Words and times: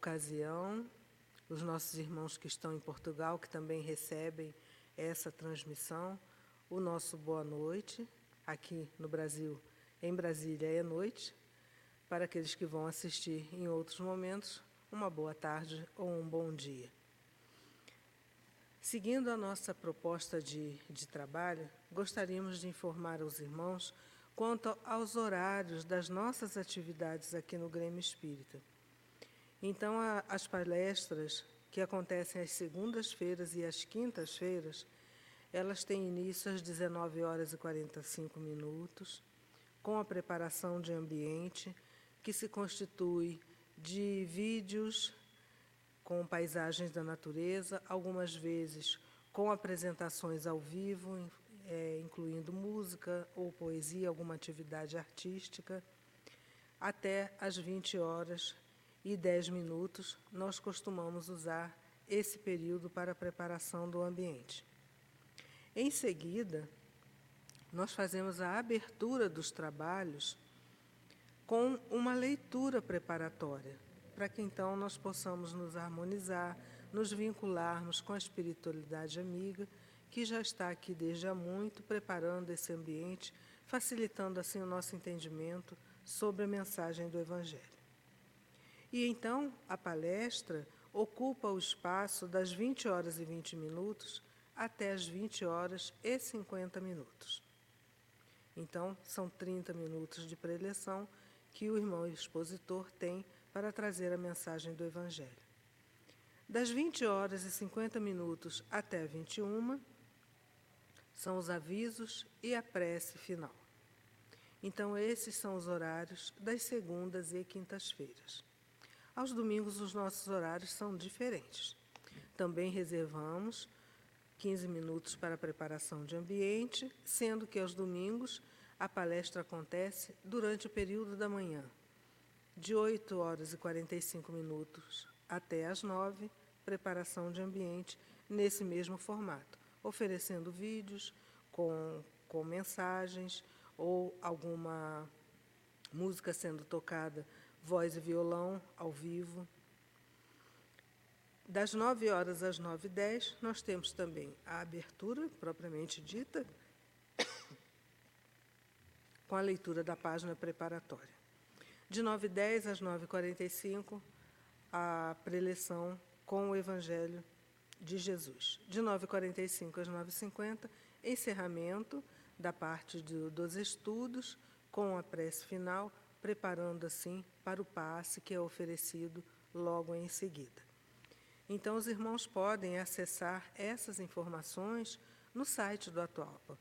ocasião, 0.00 0.90
os 1.46 1.60
nossos 1.60 1.98
irmãos 1.98 2.38
que 2.38 2.46
estão 2.46 2.74
em 2.74 2.80
Portugal, 2.80 3.38
que 3.38 3.50
também 3.50 3.82
recebem 3.82 4.54
essa 4.96 5.30
transmissão, 5.30 6.18
o 6.70 6.80
nosso 6.80 7.18
boa 7.18 7.44
noite. 7.44 8.08
Aqui 8.46 8.88
no 8.98 9.06
Brasil, 9.10 9.60
em 10.00 10.14
Brasília, 10.14 10.66
é 10.72 10.82
noite. 10.82 11.36
Para 12.08 12.24
aqueles 12.24 12.54
que 12.54 12.64
vão 12.64 12.86
assistir 12.86 13.46
em 13.52 13.68
outros 13.68 14.00
momentos, 14.00 14.64
uma 14.90 15.10
boa 15.10 15.34
tarde 15.34 15.86
ou 15.94 16.08
um 16.08 16.26
bom 16.26 16.50
dia. 16.50 16.90
Seguindo 18.80 19.28
a 19.28 19.36
nossa 19.36 19.74
proposta 19.74 20.40
de, 20.40 20.80
de 20.88 21.06
trabalho, 21.06 21.68
gostaríamos 21.92 22.58
de 22.58 22.68
informar 22.68 23.20
aos 23.20 23.38
irmãos 23.38 23.94
quanto 24.34 24.74
aos 24.82 25.14
horários 25.14 25.84
das 25.84 26.08
nossas 26.08 26.56
atividades 26.56 27.34
aqui 27.34 27.58
no 27.58 27.68
Grêmio 27.68 28.00
Espírita. 28.00 28.62
Então, 29.62 30.00
a, 30.00 30.24
as 30.28 30.46
palestras 30.46 31.44
que 31.70 31.80
acontecem 31.80 32.42
às 32.42 32.50
segundas-feiras 32.52 33.54
e 33.54 33.64
às 33.64 33.84
quintas-feiras, 33.84 34.86
elas 35.52 35.84
têm 35.84 36.08
início 36.08 36.52
às 36.52 36.62
19 36.62 37.22
horas 37.22 37.52
e 37.52 37.56
45 37.58 38.40
minutos, 38.40 39.22
com 39.82 39.98
a 39.98 40.04
preparação 40.04 40.80
de 40.80 40.92
ambiente, 40.92 41.74
que 42.22 42.32
se 42.32 42.48
constitui 42.48 43.40
de 43.76 44.24
vídeos 44.26 45.14
com 46.02 46.26
paisagens 46.26 46.90
da 46.90 47.04
natureza, 47.04 47.82
algumas 47.88 48.34
vezes 48.34 48.98
com 49.32 49.50
apresentações 49.50 50.46
ao 50.46 50.58
vivo, 50.58 51.30
é, 51.66 52.00
incluindo 52.00 52.52
música 52.52 53.28
ou 53.34 53.52
poesia, 53.52 54.08
alguma 54.08 54.34
atividade 54.34 54.98
artística, 54.98 55.82
até 56.80 57.32
às 57.40 57.56
20 57.56 57.98
horas 57.98 58.56
e 59.04 59.16
10 59.16 59.48
minutos, 59.50 60.18
nós 60.30 60.58
costumamos 60.58 61.28
usar 61.28 61.78
esse 62.08 62.38
período 62.38 62.90
para 62.90 63.12
a 63.12 63.14
preparação 63.14 63.88
do 63.88 64.02
ambiente. 64.02 64.64
Em 65.74 65.90
seguida, 65.90 66.68
nós 67.72 67.92
fazemos 67.92 68.40
a 68.40 68.58
abertura 68.58 69.28
dos 69.28 69.50
trabalhos 69.50 70.36
com 71.46 71.78
uma 71.88 72.14
leitura 72.14 72.82
preparatória, 72.82 73.78
para 74.14 74.28
que 74.28 74.42
então 74.42 74.76
nós 74.76 74.96
possamos 74.96 75.52
nos 75.52 75.76
harmonizar, 75.76 76.58
nos 76.92 77.12
vincularmos 77.12 78.00
com 78.00 78.12
a 78.12 78.18
espiritualidade 78.18 79.20
amiga 79.20 79.68
que 80.10 80.24
já 80.24 80.40
está 80.40 80.70
aqui 80.70 80.92
desde 80.92 81.28
há 81.28 81.34
muito, 81.34 81.82
preparando 81.82 82.50
esse 82.50 82.72
ambiente, 82.72 83.32
facilitando 83.64 84.40
assim 84.40 84.60
o 84.60 84.66
nosso 84.66 84.96
entendimento 84.96 85.78
sobre 86.04 86.44
a 86.44 86.48
mensagem 86.48 87.08
do 87.08 87.18
Evangelho. 87.18 87.79
E 88.92 89.06
então 89.06 89.52
a 89.68 89.78
palestra 89.78 90.66
ocupa 90.92 91.48
o 91.48 91.58
espaço 91.58 92.26
das 92.26 92.52
20 92.52 92.88
horas 92.88 93.18
e 93.18 93.24
20 93.24 93.56
minutos 93.56 94.22
até 94.56 94.92
as 94.92 95.06
20 95.06 95.44
horas 95.44 95.92
e 96.02 96.18
50 96.18 96.80
minutos. 96.80 97.42
Então, 98.56 98.96
são 99.04 99.28
30 99.28 99.72
minutos 99.72 100.28
de 100.28 100.36
preleção 100.36 101.08
que 101.50 101.70
o 101.70 101.78
irmão 101.78 102.06
expositor 102.06 102.90
tem 102.92 103.24
para 103.52 103.72
trazer 103.72 104.12
a 104.12 104.18
mensagem 104.18 104.74
do 104.74 104.84
Evangelho. 104.84 105.50
Das 106.48 106.68
20 106.68 107.06
horas 107.06 107.44
e 107.44 107.50
50 107.50 108.00
minutos 108.00 108.62
até 108.70 109.06
21, 109.06 109.80
são 111.14 111.38
os 111.38 111.48
avisos 111.48 112.26
e 112.42 112.54
a 112.54 112.62
prece 112.62 113.18
final. 113.18 113.54
Então, 114.62 114.98
esses 114.98 115.36
são 115.36 115.54
os 115.54 115.68
horários 115.68 116.34
das 116.38 116.62
segundas 116.62 117.32
e 117.32 117.44
quintas-feiras. 117.44 118.49
Aos 119.20 119.34
domingos, 119.34 119.82
os 119.82 119.92
nossos 119.92 120.28
horários 120.28 120.72
são 120.72 120.96
diferentes. 120.96 121.76
Também 122.38 122.70
reservamos 122.70 123.68
15 124.38 124.66
minutos 124.66 125.14
para 125.14 125.34
a 125.34 125.38
preparação 125.38 126.06
de 126.06 126.16
ambiente, 126.16 126.90
sendo 127.04 127.46
que 127.46 127.58
aos 127.60 127.74
domingos 127.74 128.42
a 128.78 128.88
palestra 128.88 129.42
acontece 129.42 130.14
durante 130.24 130.68
o 130.68 130.70
período 130.70 131.18
da 131.18 131.28
manhã, 131.28 131.62
de 132.56 132.74
8 132.74 133.18
horas 133.18 133.52
e 133.52 133.58
45 133.58 134.32
minutos 134.32 135.06
até 135.28 135.66
as 135.66 135.82
9, 135.82 136.30
preparação 136.64 137.30
de 137.30 137.42
ambiente 137.42 137.98
nesse 138.26 138.64
mesmo 138.64 138.96
formato 138.96 139.58
oferecendo 139.82 140.50
vídeos 140.50 141.12
com, 141.52 142.02
com 142.26 142.42
mensagens 142.42 143.44
ou 143.76 144.16
alguma 144.22 145.06
música 145.92 146.32
sendo 146.32 146.64
tocada, 146.64 147.26
voz 147.62 147.96
e 147.96 148.00
violão 148.00 148.60
ao 148.76 148.90
vivo. 148.90 149.46
Das 151.46 151.74
9 151.74 152.08
horas 152.10 152.42
às 152.42 152.58
9 152.58 152.86
e 152.86 152.90
10, 152.90 153.38
nós 153.42 153.60
temos 153.60 153.92
também 153.92 154.36
a 154.46 154.60
abertura, 154.60 155.28
propriamente 155.40 156.00
dita, 156.00 156.46
com 159.26 159.34
a 159.34 159.40
leitura 159.40 159.82
da 159.82 159.96
página 159.96 160.36
preparatória. 160.36 161.10
De 161.88 162.02
9 162.02 162.26
e 162.26 162.30
10 162.30 162.66
às 162.68 162.80
9 162.80 163.04
e 163.04 163.08
45, 163.08 164.00
a 164.72 165.16
preleção 165.24 166.00
com 166.24 166.50
o 166.50 166.56
Evangelho 166.56 167.24
de 167.80 167.98
Jesus. 167.98 168.60
De 168.68 168.80
9h45 168.80 169.78
às 169.78 169.88
9h50, 169.88 170.70
encerramento 171.02 172.04
da 172.38 172.52
parte 172.52 173.02
de, 173.02 173.30
dos 173.30 173.56
estudos, 173.56 174.38
com 174.70 174.96
a 174.96 175.02
prece 175.02 175.44
final, 175.44 175.90
preparando 176.20 176.86
assim 176.86 177.24
para 177.42 177.62
o 177.62 177.64
passe 177.64 178.20
que 178.20 178.34
é 178.34 178.40
oferecido 178.40 179.24
logo 179.54 179.94
em 179.94 180.08
seguida. 180.08 180.62
Então, 181.48 181.76
os 181.76 181.86
irmãos 181.88 182.26
podem 182.26 182.78
acessar 182.78 183.50
essas 183.54 183.98
informações 183.98 185.00
no 185.34 185.44
site 185.44 185.90
do 185.90 186.00
Atualpa, 186.00 186.56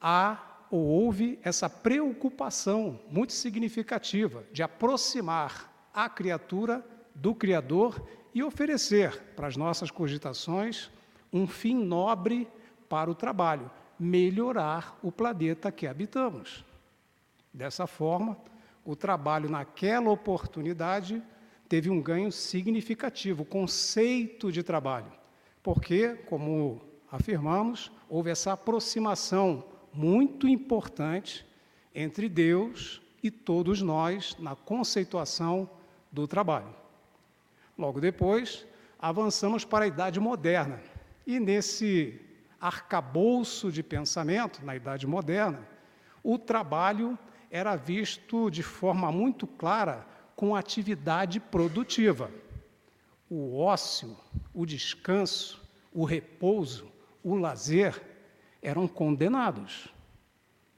há 0.00 0.38
ou 0.70 0.86
houve 0.86 1.38
essa 1.42 1.68
preocupação 1.68 2.98
muito 3.10 3.32
significativa 3.32 4.44
de 4.52 4.62
aproximar 4.62 5.72
a 5.92 6.08
criatura 6.08 6.84
do 7.14 7.34
Criador 7.34 8.06
e 8.34 8.42
oferecer 8.42 9.16
para 9.36 9.46
as 9.46 9.56
nossas 9.56 9.90
cogitações 9.90 10.90
um 11.32 11.46
fim 11.46 11.74
nobre 11.74 12.48
para 12.88 13.10
o 13.10 13.14
trabalho, 13.14 13.70
melhorar 13.98 14.98
o 15.02 15.12
planeta 15.12 15.70
que 15.70 15.86
habitamos. 15.86 16.64
Dessa 17.52 17.86
forma, 17.86 18.36
o 18.84 18.94
trabalho 18.94 19.48
naquela 19.48 20.10
oportunidade 20.10 21.22
teve 21.68 21.88
um 21.88 22.00
ganho 22.00 22.30
significativo, 22.30 23.42
o 23.42 23.46
conceito 23.46 24.52
de 24.52 24.62
trabalho, 24.62 25.10
porque, 25.62 26.14
como 26.26 26.80
afirmamos, 27.10 27.90
houve 28.08 28.30
essa 28.30 28.52
aproximação 28.52 29.64
muito 29.92 30.46
importante 30.46 31.46
entre 31.94 32.28
Deus 32.28 33.00
e 33.22 33.30
todos 33.30 33.80
nós 33.80 34.36
na 34.38 34.54
conceituação 34.54 35.70
do 36.12 36.26
trabalho. 36.26 36.74
Logo 37.78 38.00
depois, 38.00 38.66
avançamos 38.98 39.64
para 39.64 39.84
a 39.84 39.88
Idade 39.88 40.20
Moderna. 40.20 40.80
E 41.26 41.40
nesse 41.40 42.20
arcabouço 42.60 43.72
de 43.72 43.82
pensamento, 43.82 44.64
na 44.64 44.76
Idade 44.76 45.06
Moderna, 45.06 45.66
o 46.22 46.38
trabalho 46.38 47.18
era 47.54 47.76
visto 47.76 48.50
de 48.50 48.64
forma 48.64 49.12
muito 49.12 49.46
clara 49.46 50.04
com 50.34 50.56
atividade 50.56 51.38
produtiva. 51.38 52.28
O 53.30 53.60
ócio, 53.60 54.16
o 54.52 54.66
descanso, 54.66 55.62
o 55.92 56.04
repouso, 56.04 56.90
o 57.22 57.36
lazer 57.36 58.02
eram 58.60 58.88
condenados. 58.88 59.86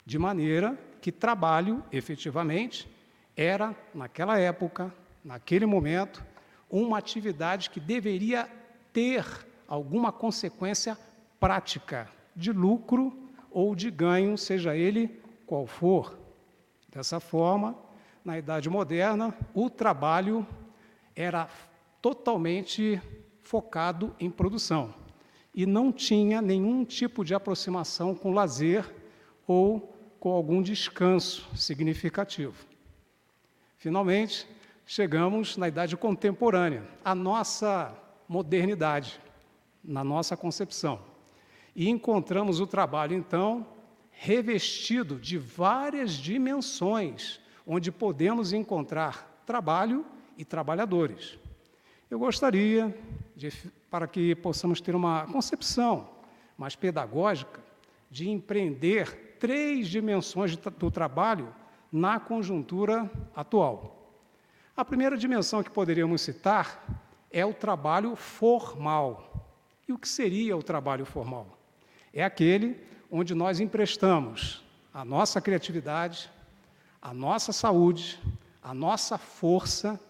De 0.04 0.18
maneira 0.18 0.78
que 1.00 1.10
trabalho, 1.10 1.82
efetivamente, 1.90 2.86
era, 3.34 3.74
naquela 3.94 4.38
época, 4.38 4.92
naquele 5.24 5.64
momento, 5.64 6.22
uma 6.68 6.98
atividade 6.98 7.70
que 7.70 7.80
deveria 7.80 8.50
ter 8.92 9.24
alguma 9.66 10.12
consequência 10.12 10.98
prática 11.40 12.06
de 12.34 12.52
lucro 12.52 13.30
ou 13.50 13.74
de 13.74 13.90
ganho, 13.90 14.36
seja 14.36 14.76
ele 14.76 15.22
qual 15.46 15.66
for. 15.66 16.25
Dessa 16.96 17.20
forma, 17.20 17.76
na 18.24 18.38
Idade 18.38 18.70
Moderna, 18.70 19.36
o 19.52 19.68
trabalho 19.68 20.46
era 21.14 21.46
totalmente 22.00 22.98
focado 23.42 24.16
em 24.18 24.30
produção 24.30 24.94
e 25.54 25.66
não 25.66 25.92
tinha 25.92 26.40
nenhum 26.40 26.86
tipo 26.86 27.22
de 27.22 27.34
aproximação 27.34 28.14
com 28.14 28.32
lazer 28.32 28.82
ou 29.46 29.94
com 30.18 30.32
algum 30.32 30.62
descanso 30.62 31.46
significativo. 31.54 32.64
Finalmente, 33.76 34.48
chegamos 34.86 35.58
na 35.58 35.68
idade 35.68 35.98
contemporânea, 35.98 36.82
a 37.04 37.14
nossa 37.14 37.94
modernidade, 38.26 39.20
na 39.84 40.02
nossa 40.02 40.34
concepção. 40.34 40.98
E 41.74 41.90
encontramos 41.90 42.58
o 42.58 42.66
trabalho, 42.66 43.14
então, 43.14 43.66
revestido 44.18 45.16
de 45.16 45.36
várias 45.36 46.12
dimensões, 46.12 47.38
onde 47.66 47.92
podemos 47.92 48.52
encontrar 48.52 49.42
trabalho 49.44 50.06
e 50.38 50.44
trabalhadores. 50.44 51.38
Eu 52.10 52.18
gostaria 52.18 52.96
de 53.36 53.52
para 53.90 54.06
que 54.06 54.34
possamos 54.34 54.80
ter 54.80 54.94
uma 54.94 55.26
concepção 55.26 56.08
mais 56.56 56.74
pedagógica 56.74 57.60
de 58.10 58.28
empreender 58.28 59.36
três 59.38 59.88
dimensões 59.88 60.56
do 60.56 60.90
trabalho 60.90 61.54
na 61.92 62.18
conjuntura 62.18 63.10
atual. 63.34 64.12
A 64.74 64.84
primeira 64.84 65.16
dimensão 65.16 65.62
que 65.62 65.70
poderíamos 65.70 66.22
citar 66.22 67.04
é 67.30 67.44
o 67.44 67.52
trabalho 67.52 68.16
formal. 68.16 69.46
E 69.86 69.92
o 69.92 69.98
que 69.98 70.08
seria 70.08 70.56
o 70.56 70.62
trabalho 70.62 71.04
formal? 71.04 71.58
É 72.12 72.24
aquele 72.24 72.80
onde 73.10 73.34
nós 73.34 73.60
emprestamos 73.60 74.64
a 74.92 75.04
nossa 75.04 75.40
criatividade, 75.40 76.30
a 77.00 77.12
nossa 77.12 77.52
saúde, 77.52 78.20
a 78.62 78.74
nossa 78.74 79.18
força, 79.18 80.00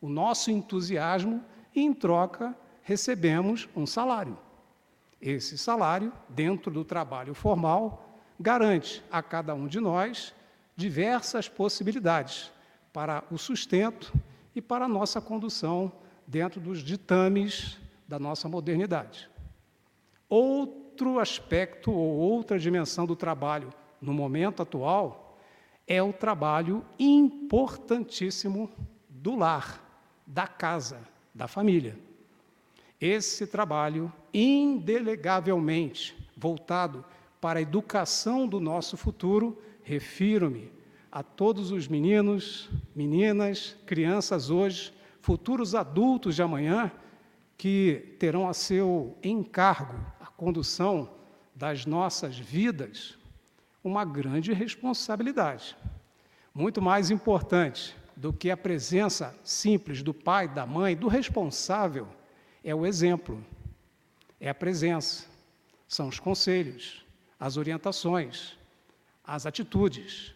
o 0.00 0.08
nosso 0.08 0.50
entusiasmo 0.50 1.42
e, 1.74 1.80
em 1.80 1.92
troca, 1.92 2.56
recebemos 2.82 3.68
um 3.74 3.86
salário. 3.86 4.38
Esse 5.20 5.56
salário, 5.56 6.12
dentro 6.28 6.70
do 6.70 6.84
trabalho 6.84 7.34
formal, 7.34 8.20
garante 8.38 9.02
a 9.10 9.22
cada 9.22 9.54
um 9.54 9.66
de 9.66 9.80
nós 9.80 10.34
diversas 10.76 11.48
possibilidades 11.48 12.52
para 12.92 13.24
o 13.30 13.38
sustento 13.38 14.12
e 14.54 14.60
para 14.60 14.84
a 14.84 14.88
nossa 14.88 15.20
condução 15.20 15.90
dentro 16.26 16.60
dos 16.60 16.80
ditames 16.80 17.78
da 18.06 18.18
nossa 18.18 18.48
modernidade. 18.48 19.28
Outro 20.94 21.18
aspecto 21.18 21.90
ou 21.90 22.18
outra 22.18 22.56
dimensão 22.56 23.04
do 23.04 23.16
trabalho 23.16 23.74
no 24.00 24.12
momento 24.12 24.62
atual 24.62 25.36
é 25.88 26.00
o 26.00 26.12
trabalho 26.12 26.84
importantíssimo 26.96 28.70
do 29.08 29.34
lar, 29.34 29.82
da 30.24 30.46
casa, 30.46 31.00
da 31.34 31.48
família. 31.48 31.98
Esse 33.00 33.44
trabalho, 33.44 34.12
indelegavelmente 34.32 36.16
voltado 36.36 37.04
para 37.40 37.58
a 37.58 37.62
educação 37.62 38.46
do 38.46 38.60
nosso 38.60 38.96
futuro, 38.96 39.60
refiro-me 39.82 40.70
a 41.10 41.24
todos 41.24 41.72
os 41.72 41.88
meninos, 41.88 42.70
meninas, 42.94 43.76
crianças 43.84 44.48
hoje, 44.48 44.94
futuros 45.20 45.74
adultos 45.74 46.36
de 46.36 46.42
amanhã, 46.42 46.92
que 47.58 48.14
terão 48.20 48.48
a 48.48 48.54
seu 48.54 49.18
encargo 49.24 50.13
condução 50.44 51.08
das 51.54 51.86
nossas 51.86 52.38
vidas, 52.38 53.16
uma 53.82 54.04
grande 54.04 54.52
responsabilidade. 54.52 55.74
Muito 56.52 56.82
mais 56.82 57.10
importante 57.10 57.96
do 58.14 58.30
que 58.30 58.50
a 58.50 58.56
presença 58.56 59.34
simples 59.42 60.02
do 60.02 60.12
pai, 60.12 60.46
da 60.46 60.66
mãe, 60.66 60.94
do 60.94 61.08
responsável, 61.08 62.06
é 62.62 62.74
o 62.74 62.84
exemplo, 62.84 63.42
é 64.38 64.50
a 64.50 64.54
presença, 64.54 65.24
são 65.88 66.08
os 66.08 66.20
conselhos, 66.20 67.06
as 67.40 67.56
orientações, 67.56 68.58
as 69.26 69.46
atitudes, 69.46 70.34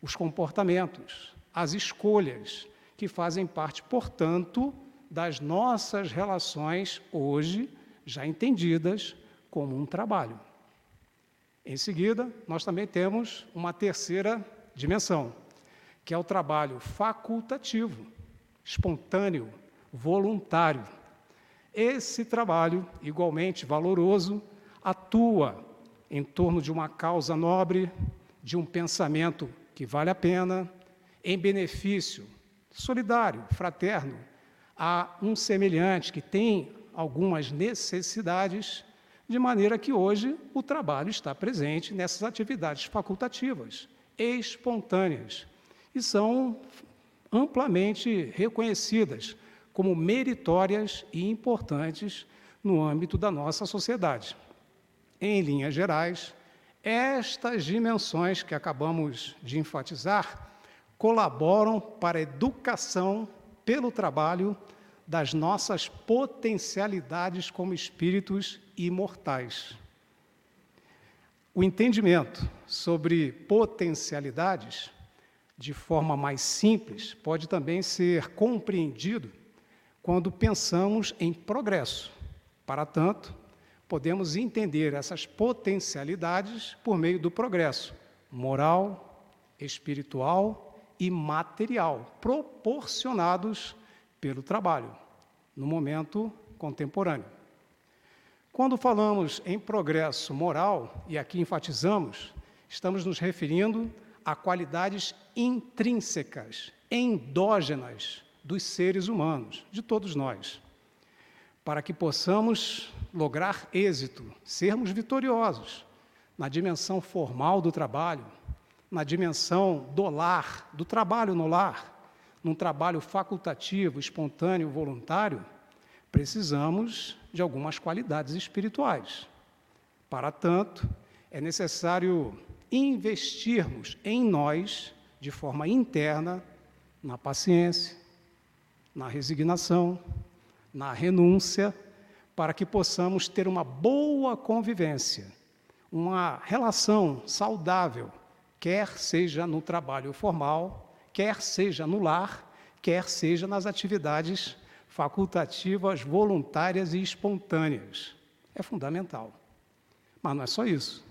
os 0.00 0.16
comportamentos, 0.16 1.34
as 1.52 1.74
escolhas 1.74 2.66
que 2.96 3.06
fazem 3.06 3.46
parte, 3.46 3.82
portanto, 3.82 4.72
das 5.10 5.40
nossas 5.40 6.10
relações 6.10 7.02
hoje 7.12 7.68
já 8.06 8.26
entendidas 8.26 9.14
como 9.52 9.76
um 9.76 9.84
trabalho. 9.84 10.40
Em 11.64 11.76
seguida, 11.76 12.32
nós 12.48 12.64
também 12.64 12.86
temos 12.86 13.46
uma 13.54 13.70
terceira 13.70 14.42
dimensão, 14.74 15.34
que 16.06 16.14
é 16.14 16.18
o 16.18 16.24
trabalho 16.24 16.80
facultativo, 16.80 18.06
espontâneo, 18.64 19.52
voluntário. 19.92 20.82
Esse 21.72 22.24
trabalho, 22.24 22.88
igualmente 23.02 23.66
valoroso, 23.66 24.42
atua 24.82 25.62
em 26.10 26.24
torno 26.24 26.62
de 26.62 26.72
uma 26.72 26.88
causa 26.88 27.36
nobre, 27.36 27.92
de 28.42 28.56
um 28.56 28.64
pensamento 28.64 29.50
que 29.74 29.84
vale 29.84 30.08
a 30.08 30.14
pena, 30.14 30.66
em 31.22 31.38
benefício 31.38 32.26
solidário, 32.70 33.44
fraterno, 33.52 34.18
a 34.74 35.14
um 35.20 35.36
semelhante 35.36 36.10
que 36.10 36.22
tem 36.22 36.72
algumas 36.94 37.52
necessidades 37.52 38.82
de 39.32 39.38
maneira 39.38 39.78
que 39.78 39.92
hoje 39.92 40.36
o 40.52 40.62
trabalho 40.62 41.08
está 41.08 41.34
presente 41.34 41.94
nessas 41.94 42.22
atividades 42.22 42.84
facultativas, 42.84 43.88
espontâneas, 44.18 45.46
e 45.94 46.02
são 46.02 46.60
amplamente 47.32 48.30
reconhecidas 48.36 49.34
como 49.72 49.96
meritórias 49.96 51.06
e 51.10 51.30
importantes 51.30 52.26
no 52.62 52.82
âmbito 52.82 53.16
da 53.16 53.30
nossa 53.30 53.64
sociedade. 53.64 54.36
Em 55.18 55.40
linhas 55.40 55.72
gerais, 55.72 56.34
estas 56.82 57.64
dimensões 57.64 58.42
que 58.42 58.54
acabamos 58.54 59.34
de 59.42 59.58
enfatizar 59.58 60.50
colaboram 60.98 61.80
para 61.80 62.18
a 62.18 62.22
educação 62.22 63.26
pelo 63.64 63.90
trabalho 63.90 64.54
das 65.12 65.34
nossas 65.34 65.90
potencialidades 65.90 67.50
como 67.50 67.74
espíritos 67.74 68.58
imortais. 68.74 69.76
O 71.54 71.62
entendimento 71.62 72.48
sobre 72.66 73.30
potencialidades, 73.30 74.90
de 75.58 75.74
forma 75.74 76.16
mais 76.16 76.40
simples, 76.40 77.12
pode 77.12 77.46
também 77.46 77.82
ser 77.82 78.28
compreendido 78.28 79.30
quando 80.02 80.32
pensamos 80.32 81.14
em 81.20 81.30
progresso. 81.30 82.10
Para 82.64 82.86
tanto, 82.86 83.36
podemos 83.86 84.34
entender 84.34 84.94
essas 84.94 85.26
potencialidades 85.26 86.74
por 86.82 86.96
meio 86.96 87.18
do 87.18 87.30
progresso 87.30 87.94
moral, 88.30 89.28
espiritual 89.60 90.80
e 90.98 91.10
material, 91.10 92.16
proporcionados 92.18 93.76
pelo 94.18 94.42
trabalho, 94.42 95.01
no 95.56 95.66
momento 95.66 96.32
contemporâneo. 96.58 97.26
Quando 98.52 98.76
falamos 98.76 99.40
em 99.46 99.58
progresso 99.58 100.34
moral, 100.34 101.04
e 101.08 101.16
aqui 101.16 101.40
enfatizamos, 101.40 102.34
estamos 102.68 103.04
nos 103.04 103.18
referindo 103.18 103.90
a 104.24 104.36
qualidades 104.36 105.14
intrínsecas, 105.34 106.72
endógenas 106.90 108.22
dos 108.44 108.62
seres 108.62 109.08
humanos, 109.08 109.64
de 109.72 109.82
todos 109.82 110.14
nós, 110.14 110.60
para 111.64 111.80
que 111.80 111.92
possamos 111.92 112.92
lograr 113.12 113.68
êxito, 113.72 114.32
sermos 114.44 114.90
vitoriosos 114.90 115.84
na 116.36 116.48
dimensão 116.48 117.00
formal 117.00 117.60
do 117.60 117.70
trabalho, 117.70 118.26
na 118.90 119.04
dimensão 119.04 119.90
do 119.94 120.08
lar, 120.10 120.68
do 120.72 120.84
trabalho 120.84 121.34
no 121.34 121.46
lar, 121.46 121.91
num 122.42 122.54
trabalho 122.54 123.00
facultativo, 123.00 124.00
espontâneo, 124.00 124.68
voluntário, 124.68 125.44
precisamos 126.10 127.16
de 127.32 127.40
algumas 127.40 127.78
qualidades 127.78 128.34
espirituais. 128.34 129.26
Para 130.10 130.30
tanto, 130.30 130.88
é 131.30 131.40
necessário 131.40 132.38
investirmos 132.70 133.96
em 134.04 134.24
nós, 134.24 134.92
de 135.20 135.30
forma 135.30 135.68
interna, 135.68 136.42
na 137.02 137.16
paciência, 137.16 137.96
na 138.94 139.08
resignação, 139.08 139.98
na 140.72 140.92
renúncia, 140.92 141.74
para 142.34 142.52
que 142.52 142.66
possamos 142.66 143.28
ter 143.28 143.46
uma 143.46 143.62
boa 143.62 144.36
convivência, 144.36 145.26
uma 145.90 146.40
relação 146.44 147.22
saudável, 147.26 148.10
quer 148.58 148.88
seja 148.98 149.46
no 149.46 149.60
trabalho 149.60 150.12
formal, 150.12 150.91
quer 151.12 151.40
seja 151.40 151.86
no 151.86 152.00
lar, 152.00 152.50
quer 152.80 153.08
seja 153.08 153.46
nas 153.46 153.66
atividades 153.66 154.56
facultativas, 154.88 156.02
voluntárias 156.02 156.94
e 156.94 157.00
espontâneas. 157.00 158.14
É 158.54 158.62
fundamental. 158.62 159.32
Mas 160.22 160.36
não 160.36 160.42
é 160.42 160.46
só 160.46 160.64
isso. 160.64 161.04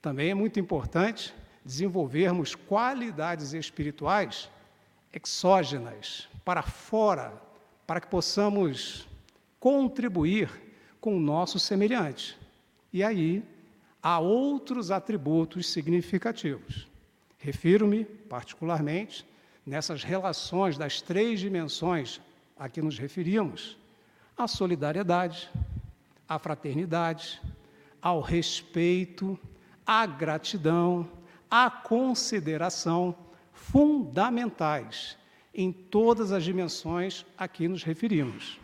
Também 0.00 0.30
é 0.30 0.34
muito 0.34 0.58
importante 0.58 1.34
desenvolvermos 1.64 2.54
qualidades 2.54 3.52
espirituais 3.52 4.48
exógenas, 5.12 6.28
para 6.44 6.62
fora, 6.62 7.32
para 7.86 8.00
que 8.00 8.06
possamos 8.06 9.06
contribuir 9.58 10.48
com 11.00 11.16
o 11.16 11.20
nosso 11.20 11.58
semelhante. 11.58 12.38
E 12.92 13.02
aí 13.04 13.44
há 14.02 14.18
outros 14.18 14.90
atributos 14.90 15.70
significativos. 15.70 16.88
Refiro-me, 17.38 18.04
particularmente, 18.04 19.26
nessas 19.64 20.02
relações 20.02 20.76
das 20.76 21.00
três 21.00 21.40
dimensões 21.40 22.20
a 22.58 22.68
que 22.68 22.82
nos 22.82 22.98
referimos, 22.98 23.76
à 24.36 24.46
solidariedade, 24.46 25.50
à 26.28 26.38
fraternidade, 26.38 27.40
ao 28.00 28.20
respeito, 28.20 29.38
à 29.86 30.06
gratidão, 30.06 31.08
à 31.50 31.70
consideração 31.70 33.14
fundamentais 33.52 35.18
em 35.54 35.72
todas 35.72 36.32
as 36.32 36.44
dimensões 36.44 37.26
a 37.36 37.48
que 37.48 37.68
nos 37.68 37.82
referimos. 37.82 38.58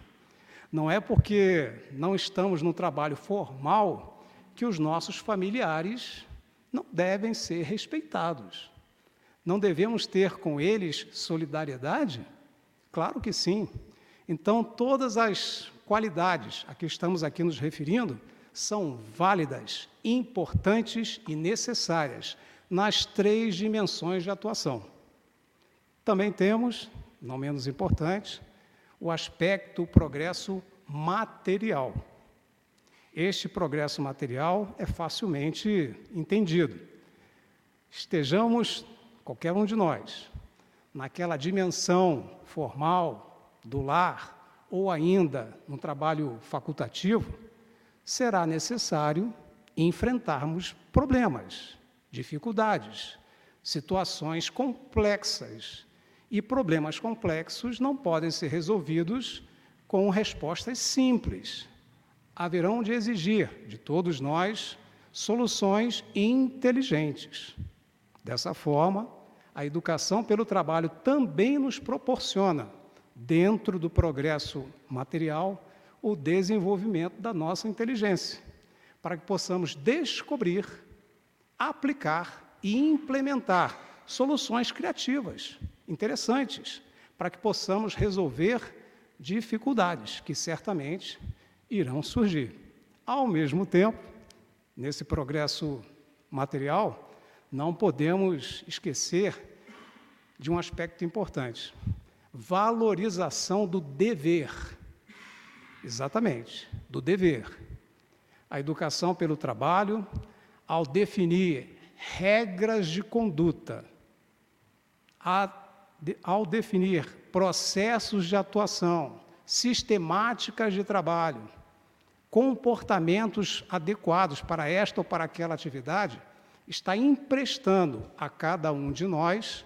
Não 0.71 0.91
é 0.91 1.01
porque 1.01 1.73
não 1.93 2.15
estamos 2.15 2.63
no 2.63 2.73
trabalho 2.73 3.17
formal 3.17 4.25
que 4.55 4.65
os 4.65 4.79
nossos 4.79 5.17
familiares 5.17 6.25
não 6.73 6.85
devem 6.93 7.35
ser 7.35 7.63
respeitados. 7.63 8.71
Não 9.47 9.61
devemos 9.61 10.09
ter 10.09 10.39
com 10.39 10.61
eles 10.61 11.07
solidariedade? 11.13 12.27
Claro 12.91 13.21
que 13.21 13.33
sim. 13.33 13.69
Então, 14.29 14.65
todas 14.65 15.17
as 15.17 15.71
qualidades 15.87 16.67
a 16.67 16.75
que 16.75 16.85
estamos 16.85 17.23
aqui 17.23 17.45
nos 17.45 17.61
referindo 17.61 18.21
são 18.53 18.99
válidas, 19.15 19.89
importantes 20.03 21.21
e 21.29 21.37
necessárias 21.37 22.37
nas 22.69 23.07
três 23.07 23.55
dimensões 23.55 24.25
de 24.25 24.31
atuação. 24.31 24.85
Também 26.05 26.33
temos, 26.33 26.91
não 27.23 27.39
menos 27.39 27.69
importante, 27.69 28.43
o 28.99 29.13
aspecto, 29.13 29.85
o 29.85 29.87
progresso 29.87 30.61
material. 30.89 31.95
Este 33.15 33.49
progresso 33.49 34.03
material 34.03 34.75
é 34.77 34.87
facilmente 34.87 35.95
entendido. 36.13 36.81
Estejamos, 37.89 38.85
qualquer 39.27 39.53
um 39.53 39.67
de 39.67 39.77
nós, 39.77 40.31
naquela 40.95 41.37
dimensão 41.37 42.39
formal 42.45 43.53
do 43.63 43.83
lar 43.83 44.65
ou 44.71 44.91
ainda 44.91 45.55
no 45.69 45.77
trabalho 45.77 46.39
facultativo, 46.41 47.39
será 48.05 48.47
necessário 48.47 49.35
enfrentarmos 49.77 50.75
problemas, 50.91 51.77
dificuldades, 52.11 53.19
situações 53.63 54.49
complexas. 54.49 55.85
E 56.31 56.41
problemas 56.41 56.99
complexos 56.99 57.79
não 57.79 57.95
podem 57.95 58.31
ser 58.31 58.49
resolvidos 58.49 59.43
com 59.87 60.09
respostas 60.09 60.79
simples 60.79 61.69
haverão 62.37 62.83
de 62.83 62.93
exigir 62.93 63.49
de 63.67 63.79
todos 63.79 64.21
nós 64.21 64.79
soluções 65.11 66.05
inteligentes. 66.15 67.57
Dessa 68.23 68.53
forma, 68.53 69.09
a 69.57 69.65
educação 69.65 70.23
pelo 70.23 70.45
trabalho 70.45 70.91
também 71.03 71.59
nos 71.59 71.79
proporciona, 71.79 72.69
dentro 73.15 73.79
do 73.79 73.89
progresso 73.89 74.67
material, 74.87 75.67
o 76.03 76.15
desenvolvimento 76.15 77.19
da 77.19 77.33
nossa 77.33 77.67
inteligência, 77.67 78.39
para 79.01 79.17
que 79.17 79.25
possamos 79.25 79.75
descobrir, 79.75 80.67
aplicar 81.59 82.59
e 82.63 82.77
implementar 82.77 83.81
soluções 84.05 84.71
criativas, 84.71 85.59
interessantes, 85.89 86.83
para 87.17 87.31
que 87.31 87.39
possamos 87.39 87.95
resolver 87.95 88.61
dificuldades 89.19 90.21
que 90.21 90.35
certamente 90.35 91.19
irão 91.71 92.03
surgir. 92.03 92.55
Ao 93.07 93.27
mesmo 93.27 93.65
tempo, 93.65 93.99
nesse 94.77 95.03
progresso 95.03 95.83
material, 96.31 97.06
não 97.57 97.73
podemos 97.73 98.63
esquecer 98.69 99.43
de 100.39 100.51
um 100.51 100.59
aspecto 100.59 101.07
importante: 101.07 101.75
valorização 102.31 103.67
do 103.67 103.81
dever. 103.81 104.51
Exatamente, 105.83 106.69
do 106.91 107.01
dever. 107.01 107.51
A 108.51 108.61
educação 108.61 109.15
pelo 109.15 109.39
trabalho, 109.39 110.07
ao 110.69 110.85
definir 110.85 111.79
regras 111.97 112.89
de 112.89 113.03
conduta, 113.03 113.87
ao 116.23 116.45
definir 116.45 117.07
processos 117.33 118.27
de 118.27 118.37
atuação, 118.37 119.23
sistemáticas 119.47 120.75
de 120.75 120.85
trabalho, 120.85 121.49
comportamentos 122.31 123.65
adequados 123.71 124.43
para 124.43 124.69
esta 124.69 125.01
ou 125.01 125.05
para 125.05 125.25
aquela 125.25 125.55
atividade, 125.55 126.21
está 126.67 126.97
emprestando 126.97 128.11
a 128.19 128.29
cada 128.29 128.73
um 128.73 128.91
de 128.91 129.07
nós 129.07 129.65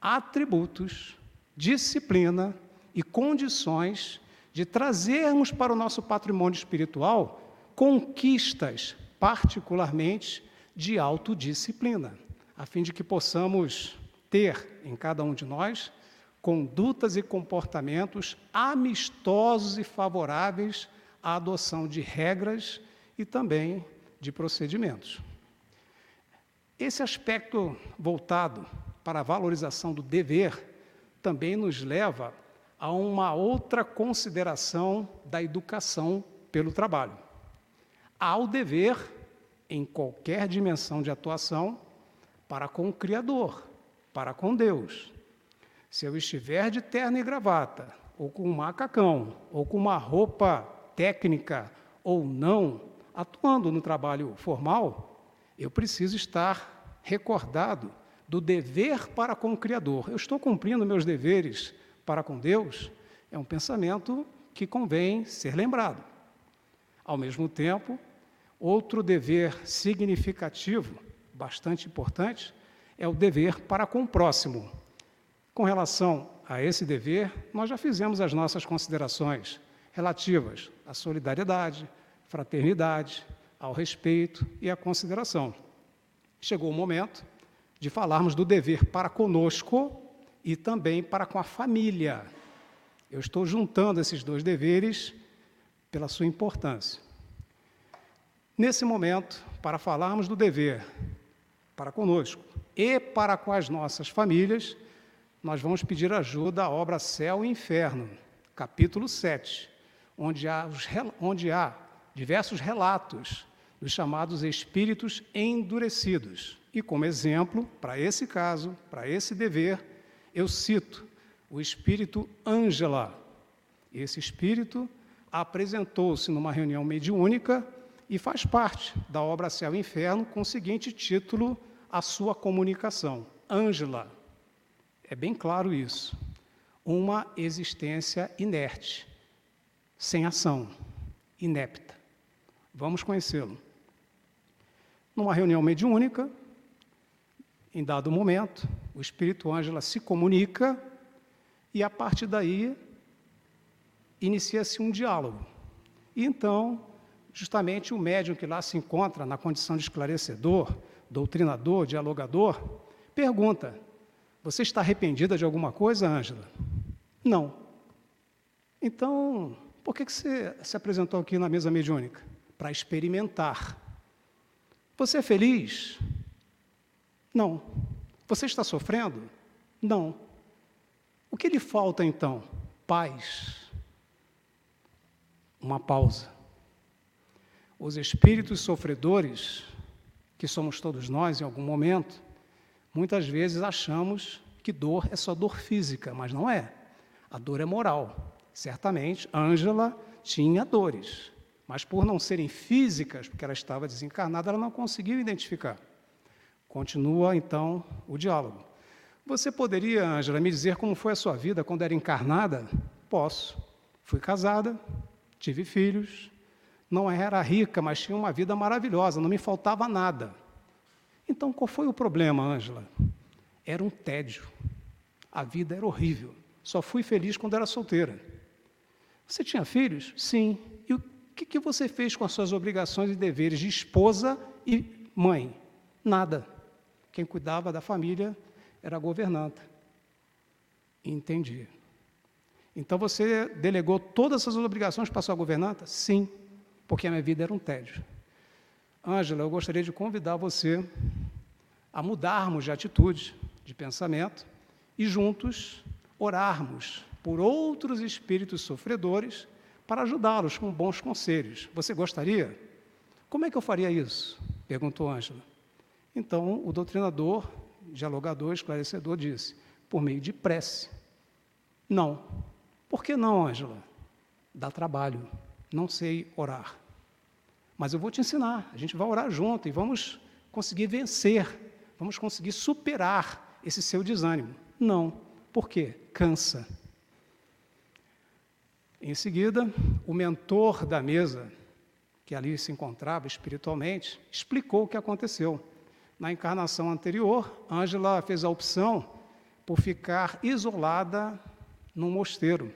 atributos, 0.00 1.16
disciplina 1.56 2.54
e 2.94 3.02
condições 3.02 4.20
de 4.52 4.64
trazermos 4.64 5.50
para 5.50 5.72
o 5.72 5.76
nosso 5.76 6.02
patrimônio 6.02 6.56
espiritual 6.56 7.40
conquistas, 7.74 8.94
particularmente 9.18 10.44
de 10.76 10.98
autodisciplina, 10.98 12.16
a 12.56 12.66
fim 12.66 12.82
de 12.82 12.92
que 12.92 13.02
possamos 13.02 13.98
ter 14.28 14.80
em 14.84 14.94
cada 14.94 15.24
um 15.24 15.34
de 15.34 15.44
nós 15.44 15.90
condutas 16.42 17.16
e 17.16 17.22
comportamentos 17.22 18.36
amistosos 18.52 19.78
e 19.78 19.82
favoráveis 19.82 20.88
a 21.22 21.36
adoção 21.36 21.88
de 21.88 22.02
regras 22.02 22.80
e 23.16 23.24
também 23.24 23.82
de 24.20 24.30
procedimentos. 24.30 25.20
Esse 26.78 27.02
aspecto 27.02 27.76
voltado 27.98 28.66
para 29.04 29.20
a 29.20 29.22
valorização 29.22 29.92
do 29.92 30.02
dever 30.02 30.74
também 31.22 31.54
nos 31.54 31.82
leva 31.82 32.34
a 32.78 32.90
uma 32.90 33.32
outra 33.32 33.84
consideração 33.84 35.08
da 35.24 35.42
educação 35.42 36.24
pelo 36.50 36.72
trabalho. 36.72 37.16
Há 38.18 38.36
o 38.36 38.46
dever, 38.46 38.96
em 39.70 39.84
qualquer 39.84 40.48
dimensão 40.48 41.00
de 41.00 41.10
atuação, 41.10 41.78
para 42.48 42.68
com 42.68 42.88
o 42.88 42.92
Criador, 42.92 43.66
para 44.12 44.34
com 44.34 44.54
Deus. 44.54 45.12
Se 45.88 46.06
eu 46.06 46.16
estiver 46.16 46.70
de 46.70 46.82
terno 46.82 47.18
e 47.18 47.22
gravata, 47.22 47.94
ou 48.18 48.28
com 48.30 48.48
um 48.48 48.52
macacão, 48.52 49.36
ou 49.52 49.64
com 49.64 49.76
uma 49.76 49.96
roupa 49.96 50.62
técnica 50.96 51.70
ou 52.02 52.24
não, 52.24 52.80
atuando 53.14 53.70
no 53.70 53.80
trabalho 53.80 54.34
formal, 54.36 55.13
eu 55.58 55.70
preciso 55.70 56.16
estar 56.16 56.98
recordado 57.02 57.92
do 58.28 58.40
dever 58.40 59.08
para 59.08 59.34
com 59.34 59.52
o 59.52 59.56
Criador. 59.56 60.08
Eu 60.08 60.16
estou 60.16 60.38
cumprindo 60.38 60.84
meus 60.86 61.04
deveres 61.04 61.74
para 62.04 62.22
com 62.22 62.38
Deus? 62.38 62.90
É 63.30 63.38
um 63.38 63.44
pensamento 63.44 64.26
que 64.52 64.66
convém 64.66 65.24
ser 65.24 65.54
lembrado. 65.54 66.02
Ao 67.04 67.16
mesmo 67.16 67.48
tempo, 67.48 67.98
outro 68.58 69.02
dever 69.02 69.54
significativo, 69.66 70.98
bastante 71.32 71.86
importante, 71.86 72.54
é 72.96 73.06
o 73.06 73.12
dever 73.12 73.60
para 73.60 73.86
com 73.86 74.02
o 74.02 74.08
próximo. 74.08 74.70
Com 75.52 75.64
relação 75.64 76.30
a 76.48 76.62
esse 76.62 76.84
dever, 76.84 77.32
nós 77.52 77.68
já 77.68 77.76
fizemos 77.76 78.20
as 78.20 78.32
nossas 78.32 78.64
considerações 78.64 79.60
relativas 79.92 80.70
à 80.86 80.94
solidariedade, 80.94 81.88
fraternidade, 82.26 83.24
ao 83.64 83.72
respeito 83.72 84.46
e 84.60 84.70
à 84.70 84.76
consideração. 84.76 85.54
Chegou 86.38 86.68
o 86.68 86.72
momento 86.72 87.24
de 87.80 87.88
falarmos 87.88 88.34
do 88.34 88.44
dever 88.44 88.84
para 88.84 89.08
conosco 89.08 90.02
e 90.44 90.54
também 90.54 91.02
para 91.02 91.24
com 91.24 91.38
a 91.38 91.42
família. 91.42 92.26
Eu 93.10 93.20
estou 93.20 93.46
juntando 93.46 93.98
esses 93.98 94.22
dois 94.22 94.42
deveres 94.42 95.14
pela 95.90 96.08
sua 96.08 96.26
importância. 96.26 97.00
Nesse 98.56 98.84
momento, 98.84 99.42
para 99.62 99.78
falarmos 99.78 100.28
do 100.28 100.36
dever 100.36 100.84
para 101.74 101.90
conosco 101.90 102.44
e 102.76 103.00
para 103.00 103.34
com 103.38 103.50
as 103.50 103.70
nossas 103.70 104.10
famílias, 104.10 104.76
nós 105.42 105.62
vamos 105.62 105.82
pedir 105.82 106.12
ajuda 106.12 106.64
à 106.64 106.68
obra 106.68 106.98
Céu 106.98 107.42
e 107.42 107.48
Inferno, 107.48 108.10
capítulo 108.54 109.08
7, 109.08 109.70
onde 110.18 110.46
há, 110.46 110.66
os, 110.66 110.86
onde 111.18 111.50
há 111.50 111.74
diversos 112.14 112.60
relatos 112.60 113.46
dos 113.80 113.92
chamados 113.92 114.42
espíritos 114.42 115.22
endurecidos. 115.34 116.58
E 116.72 116.82
como 116.82 117.04
exemplo, 117.04 117.68
para 117.80 117.98
esse 117.98 118.26
caso, 118.26 118.76
para 118.90 119.08
esse 119.08 119.34
dever, 119.34 119.82
eu 120.34 120.48
cito 120.48 121.06
o 121.48 121.60
espírito 121.60 122.28
Ângela. 122.44 123.16
Esse 123.92 124.18
espírito 124.18 124.88
apresentou-se 125.30 126.30
numa 126.30 126.52
reunião 126.52 126.82
mediúnica 126.82 127.66
e 128.08 128.18
faz 128.18 128.44
parte 128.44 128.94
da 129.08 129.22
obra 129.22 129.50
Céu 129.50 129.74
e 129.74 129.78
Inferno 129.78 130.24
com 130.24 130.40
o 130.40 130.44
seguinte 130.44 130.92
título: 130.92 131.56
A 131.90 132.02
Sua 132.02 132.34
Comunicação. 132.34 133.26
Ângela. 133.48 134.10
É 135.04 135.14
bem 135.14 135.34
claro 135.34 135.72
isso. 135.72 136.16
Uma 136.84 137.26
existência 137.36 138.30
inerte 138.38 139.06
sem 140.04 140.26
ação, 140.26 140.68
inepta. 141.40 141.94
Vamos 142.74 143.02
conhecê-lo. 143.02 143.56
Numa 145.14 145.34
reunião 145.34 145.62
mediúnica, 145.62 146.28
em 147.72 147.84
dado 147.84 148.10
momento, 148.10 148.68
o 148.94 149.00
espírito 149.00 149.52
Ângela 149.52 149.80
se 149.80 150.00
comunica 150.00 150.80
e 151.72 151.82
a 151.82 151.90
partir 151.90 152.26
daí 152.26 152.76
inicia-se 154.20 154.80
um 154.80 154.90
diálogo. 154.90 155.44
E 156.14 156.24
então, 156.24 156.80
justamente 157.32 157.92
o 157.92 157.98
médium 157.98 158.34
que 158.36 158.46
lá 158.46 158.62
se 158.62 158.78
encontra 158.78 159.26
na 159.26 159.36
condição 159.36 159.76
de 159.76 159.82
esclarecedor, 159.82 160.72
doutrinador, 161.10 161.86
dialogador, 161.86 162.60
pergunta: 163.14 163.78
Você 164.42 164.62
está 164.62 164.80
arrependida 164.80 165.36
de 165.36 165.44
alguma 165.44 165.72
coisa, 165.72 166.08
Ângela? 166.08 166.48
Não. 167.24 167.54
Então, 168.80 169.56
por 169.82 169.94
que, 169.94 170.04
que 170.04 170.12
você 170.12 170.54
se 170.62 170.76
apresentou 170.76 171.20
aqui 171.20 171.38
na 171.38 171.48
mesa 171.48 171.70
mediúnica? 171.70 172.22
Para 172.56 172.70
experimentar. 172.70 173.83
Você 174.96 175.18
é 175.18 175.22
feliz? 175.22 175.98
Não. 177.32 177.60
Você 178.28 178.46
está 178.46 178.62
sofrendo? 178.62 179.28
Não. 179.82 180.14
O 181.30 181.36
que 181.36 181.48
lhe 181.48 181.58
falta 181.58 182.04
então? 182.04 182.44
Paz. 182.86 183.70
Uma 185.60 185.80
pausa. 185.80 186.32
Os 187.78 187.96
espíritos 187.96 188.60
sofredores, 188.60 189.64
que 190.38 190.46
somos 190.46 190.80
todos 190.80 191.08
nós 191.08 191.40
em 191.40 191.44
algum 191.44 191.62
momento, 191.62 192.22
muitas 192.94 193.26
vezes 193.26 193.62
achamos 193.62 194.40
que 194.62 194.72
dor 194.72 195.08
é 195.10 195.16
só 195.16 195.34
dor 195.34 195.58
física, 195.58 196.14
mas 196.14 196.32
não 196.32 196.48
é. 196.48 196.72
A 197.30 197.38
dor 197.38 197.60
é 197.60 197.64
moral. 197.64 198.38
Certamente, 198.52 199.28
Ângela 199.34 199.98
tinha 200.22 200.64
dores, 200.64 201.32
mas 201.66 201.84
por 201.84 202.04
não 202.04 202.18
serem 202.18 202.48
físicas, 202.48 203.28
porque 203.28 203.44
ela 203.44 203.52
estava 203.52 203.86
desencarnada, 203.86 204.50
ela 204.50 204.58
não 204.58 204.70
conseguiu 204.70 205.18
identificar. 205.18 205.78
Continua 206.68 207.36
então 207.36 207.84
o 208.06 208.18
diálogo. 208.18 208.64
Você 209.26 209.50
poderia, 209.50 210.04
Ângela, 210.06 210.40
me 210.40 210.50
dizer 210.50 210.76
como 210.76 210.94
foi 210.94 211.12
a 211.12 211.16
sua 211.16 211.34
vida 211.34 211.64
quando 211.64 211.82
era 211.82 211.94
encarnada? 211.94 212.68
Posso. 213.08 213.56
Fui 214.02 214.20
casada, 214.20 214.78
tive 215.38 215.64
filhos, 215.64 216.30
não 216.90 217.10
era 217.10 217.40
rica, 217.40 217.80
mas 217.80 218.00
tinha 218.00 218.16
uma 218.16 218.30
vida 218.30 218.54
maravilhosa, 218.54 219.20
não 219.20 219.28
me 219.28 219.38
faltava 219.38 219.88
nada. 219.88 220.34
Então, 221.26 221.52
qual 221.52 221.66
foi 221.66 221.86
o 221.86 221.92
problema, 221.92 222.42
Ângela? 222.42 222.86
Era 223.64 223.82
um 223.82 223.88
tédio. 223.88 224.46
A 225.32 225.42
vida 225.42 225.74
era 225.74 225.86
horrível. 225.86 226.34
Só 226.62 226.82
fui 226.82 227.02
feliz 227.02 227.36
quando 227.36 227.54
era 227.54 227.66
solteira. 227.66 228.20
Você 229.26 229.42
tinha 229.42 229.64
filhos? 229.64 230.12
Sim. 230.16 230.58
O 231.34 231.36
que, 231.36 231.44
que 231.44 231.58
você 231.58 231.88
fez 231.88 232.14
com 232.14 232.24
as 232.24 232.30
suas 232.30 232.52
obrigações 232.52 233.10
e 233.10 233.16
deveres 233.16 233.58
de 233.58 233.66
esposa 233.66 234.38
e 234.64 235.08
mãe? 235.16 235.52
Nada. 236.04 236.46
Quem 237.10 237.26
cuidava 237.26 237.72
da 237.72 237.80
família 237.80 238.36
era 238.80 238.94
a 238.94 239.00
governanta. 239.00 239.60
Entendi. 241.04 241.66
Então 242.76 242.96
você 242.96 243.48
delegou 243.48 243.98
todas 243.98 244.42
essas 244.42 244.54
obrigações 244.54 245.10
para 245.10 245.18
a 245.18 245.22
sua 245.22 245.34
governanta? 245.34 245.84
Sim, 245.86 246.28
porque 246.86 247.08
a 247.08 247.10
minha 247.10 247.20
vida 247.20 247.42
era 247.42 247.52
um 247.52 247.58
tédio. 247.58 248.04
Ângela, 249.04 249.42
eu 249.42 249.50
gostaria 249.50 249.82
de 249.82 249.90
convidar 249.90 250.36
você 250.36 250.88
a 251.92 252.00
mudarmos 252.00 252.62
de 252.62 252.70
atitude, 252.70 253.34
de 253.64 253.74
pensamento 253.74 254.46
e 254.96 255.04
juntos 255.04 255.84
orarmos 256.16 257.04
por 257.24 257.40
outros 257.40 257.98
espíritos 257.98 258.60
sofredores 258.60 259.48
para 259.86 260.02
ajudá-los 260.02 260.58
com 260.58 260.72
bons 260.72 261.00
conselhos. 261.00 261.68
Você 261.74 261.94
gostaria? 261.94 262.58
Como 263.28 263.44
é 263.44 263.50
que 263.50 263.56
eu 263.56 263.62
faria 263.62 263.90
isso? 263.90 264.40
perguntou 264.66 265.08
Ângela. 265.08 265.42
Então, 266.14 266.62
o 266.64 266.72
doutrinador, 266.72 267.48
dialogador, 267.92 268.52
esclarecedor 268.52 269.16
disse: 269.16 269.56
por 269.88 270.00
meio 270.00 270.20
de 270.20 270.32
prece. 270.32 270.88
Não. 271.88 272.22
Por 272.88 273.02
que 273.02 273.16
não, 273.16 273.46
Ângela? 273.46 273.76
Dá 274.54 274.70
trabalho. 274.70 275.28
Não 275.72 275.88
sei 275.88 276.32
orar. 276.36 276.76
Mas 277.76 277.92
eu 277.92 277.98
vou 277.98 278.10
te 278.10 278.20
ensinar. 278.20 278.70
A 278.72 278.76
gente 278.76 278.96
vai 278.96 279.06
orar 279.06 279.30
junto 279.30 279.68
e 279.68 279.72
vamos 279.72 280.20
conseguir 280.50 280.86
vencer, 280.86 281.48
vamos 281.98 282.16
conseguir 282.16 282.52
superar 282.52 283.58
esse 283.64 283.82
seu 283.82 284.04
desânimo. 284.04 284.54
Não. 284.78 285.12
Por 285.52 285.68
quê? 285.68 285.94
Cansa. 286.12 286.66
Em 289.06 289.14
seguida, 289.14 289.70
o 290.06 290.14
mentor 290.14 290.86
da 290.86 291.02
mesa, 291.02 291.52
que 292.24 292.34
ali 292.34 292.56
se 292.56 292.72
encontrava 292.72 293.26
espiritualmente, 293.26 294.18
explicou 294.32 294.84
o 294.84 294.88
que 294.88 294.96
aconteceu. 294.96 295.62
Na 296.18 296.32
encarnação 296.32 296.90
anterior, 296.90 297.66
Ângela 297.70 298.22
fez 298.22 298.44
a 298.44 298.48
opção 298.48 299.06
por 299.66 299.78
ficar 299.78 300.38
isolada 300.42 301.38
num 301.94 302.10
mosteiro 302.10 302.72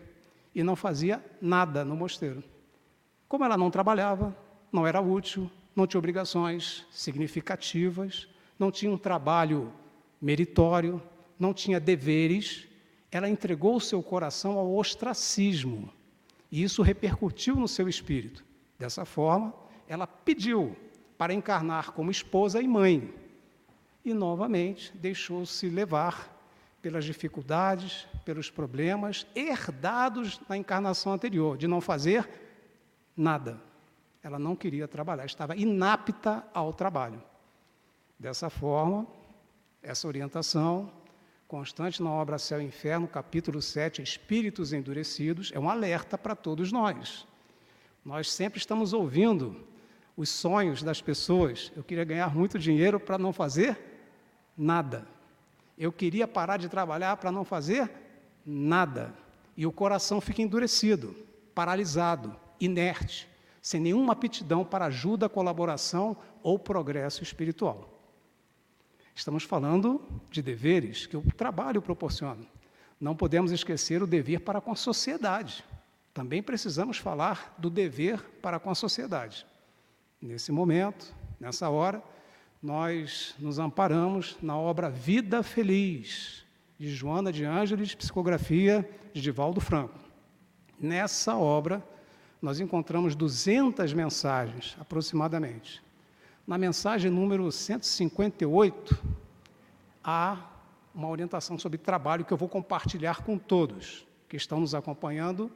e 0.55 0.63
não 0.63 0.77
fazia 0.77 1.25
nada 1.41 1.83
no 1.83 1.97
mosteiro. 1.97 2.45
Como 3.27 3.47
ela 3.47 3.57
não 3.57 3.71
trabalhava, 3.71 4.37
não 4.71 4.87
era 4.87 5.01
útil, 5.01 5.51
não 5.75 5.87
tinha 5.87 5.99
obrigações 5.99 6.87
significativas, 6.91 8.29
não 8.59 8.71
tinha 8.71 8.93
um 8.93 8.99
trabalho 8.99 9.73
meritório, 10.21 11.01
não 11.39 11.55
tinha 11.55 11.81
deveres, 11.81 12.69
ela 13.11 13.31
entregou 13.31 13.77
o 13.77 13.81
seu 13.81 14.03
coração 14.03 14.59
ao 14.59 14.77
ostracismo. 14.77 15.91
E 16.51 16.63
isso 16.63 16.83
repercutiu 16.83 17.57
no 17.57 17.69
seu 17.69 17.89
espírito. 17.89 18.45
Dessa 18.79 19.05
forma, 19.05 19.53
ela 19.87 20.07
pediu 20.07 20.77
para 21.17 21.35
encarnar 21.35 21.93
como 21.93 22.11
esposa 22.11 22.63
e 22.63 22.69
mãe. 22.69 23.13
E 24.05 24.15
novamente 24.15 24.97
deixou-se 24.97 25.69
levar 25.69 26.35
pelas 26.81 27.05
dificuldades, 27.05 28.07
pelos 28.25 28.51
problemas 28.51 29.27
herdados 29.35 30.41
na 30.49 30.57
encarnação 30.57 31.13
anterior, 31.13 31.59
de 31.59 31.67
não 31.67 31.81
fazer 31.81 32.29
nada. 33.17 33.61
Ela 34.23 34.39
não 34.39 34.55
queria 34.55 34.87
trabalhar, 34.87 35.27
estava 35.27 35.57
inapta 35.57 36.47
ao 36.55 36.73
trabalho. 36.73 37.23
Dessa 38.19 38.49
forma, 38.49 39.07
essa 39.83 40.07
orientação 40.07 40.93
constante 41.49 42.03
na 42.03 42.11
obra 42.11 42.39
Céu 42.39 42.61
e 42.61 42.65
Inferno, 42.65 43.09
capítulo 43.09 43.63
7, 43.63 44.03
Espíritos 44.03 44.75
Endurecidos, 44.75 45.51
é 45.55 45.59
um 45.59 45.71
alerta 45.71 46.19
para 46.19 46.37
todos 46.37 46.71
nós. 46.71 47.27
Nós 48.05 48.31
sempre 48.31 48.59
estamos 48.59 48.93
ouvindo 48.93 49.57
os 50.15 50.29
sonhos 50.29 50.83
das 50.83 51.01
pessoas. 51.01 51.73
Eu 51.75 51.83
queria 51.83 52.05
ganhar 52.05 52.35
muito 52.37 52.59
dinheiro 52.59 53.01
para 53.01 53.17
não 53.17 53.33
fazer 53.33 53.79
nada. 54.57 55.09
Eu 55.79 55.91
queria 55.91 56.29
parar 56.29 56.59
de 56.59 56.69
trabalhar 56.69 57.17
para 57.17 57.33
não 57.33 57.47
fazer 57.47 57.91
nada. 58.45 59.15
E 59.57 59.67
o 59.67 59.73
coração 59.73 60.21
fica 60.21 60.43
endurecido, 60.43 61.17
paralisado, 61.55 62.37
inerte, 62.61 63.27
sem 63.63 63.81
nenhuma 63.81 64.13
aptidão 64.13 64.67
para 64.67 64.85
ajuda, 64.85 65.31
colaboração 65.31 66.15
ou 66.43 66.59
progresso 66.59 67.23
espiritual. 67.23 67.98
Estamos 69.19 69.43
falando 69.43 70.01
de 70.31 70.41
deveres 70.41 71.05
que 71.05 71.17
o 71.17 71.23
trabalho 71.37 71.83
proporciona. 71.83 72.47
Não 73.01 73.17
podemos 73.17 73.51
esquecer 73.51 74.01
o 74.01 74.07
dever 74.07 74.43
para 74.43 74.61
com 74.61 74.71
a 74.71 74.77
sociedade. 74.77 75.65
Também 76.15 76.41
precisamos 76.41 76.99
falar 76.99 77.53
do 77.59 77.69
dever 77.69 78.23
para 78.41 78.61
com 78.61 78.71
a 78.71 78.77
sociedade. 78.77 79.45
Nesse 80.23 80.53
momento, 80.53 81.13
nessa 81.41 81.69
hora, 81.69 82.01
nós 82.63 83.35
nos 83.41 83.59
amparamos 83.59 84.39
na 84.41 84.57
obra 84.57 84.89
Vida 84.89 85.43
Feliz, 85.43 86.45
de 86.79 86.89
Joana 86.89 87.33
de 87.33 87.45
Ângeles, 87.45 87.97
psicografia 87.97 88.89
de 89.13 89.21
Divaldo 89.21 89.61
Franco. 89.61 89.99
Nessa 90.79 91.37
obra, 91.37 91.85
nós 92.41 92.61
encontramos 92.61 93.17
200 93.17 93.93
mensagens, 93.93 94.77
aproximadamente. 94.79 95.83
Na 96.49 96.57
mensagem 96.57 97.11
número 97.11 97.53
158, 97.53 98.99
há 100.03 100.39
uma 100.95 101.07
orientação 101.07 101.59
sobre 101.59 101.77
trabalho 101.77 102.25
que 102.25 102.33
eu 102.33 102.39
vou 102.39 102.49
compartilhar 102.49 103.23
com 103.23 103.37
todos 103.37 104.07
que 104.27 104.35
estão 104.39 104.59
nos 104.59 104.75
acompanhando 104.75 105.51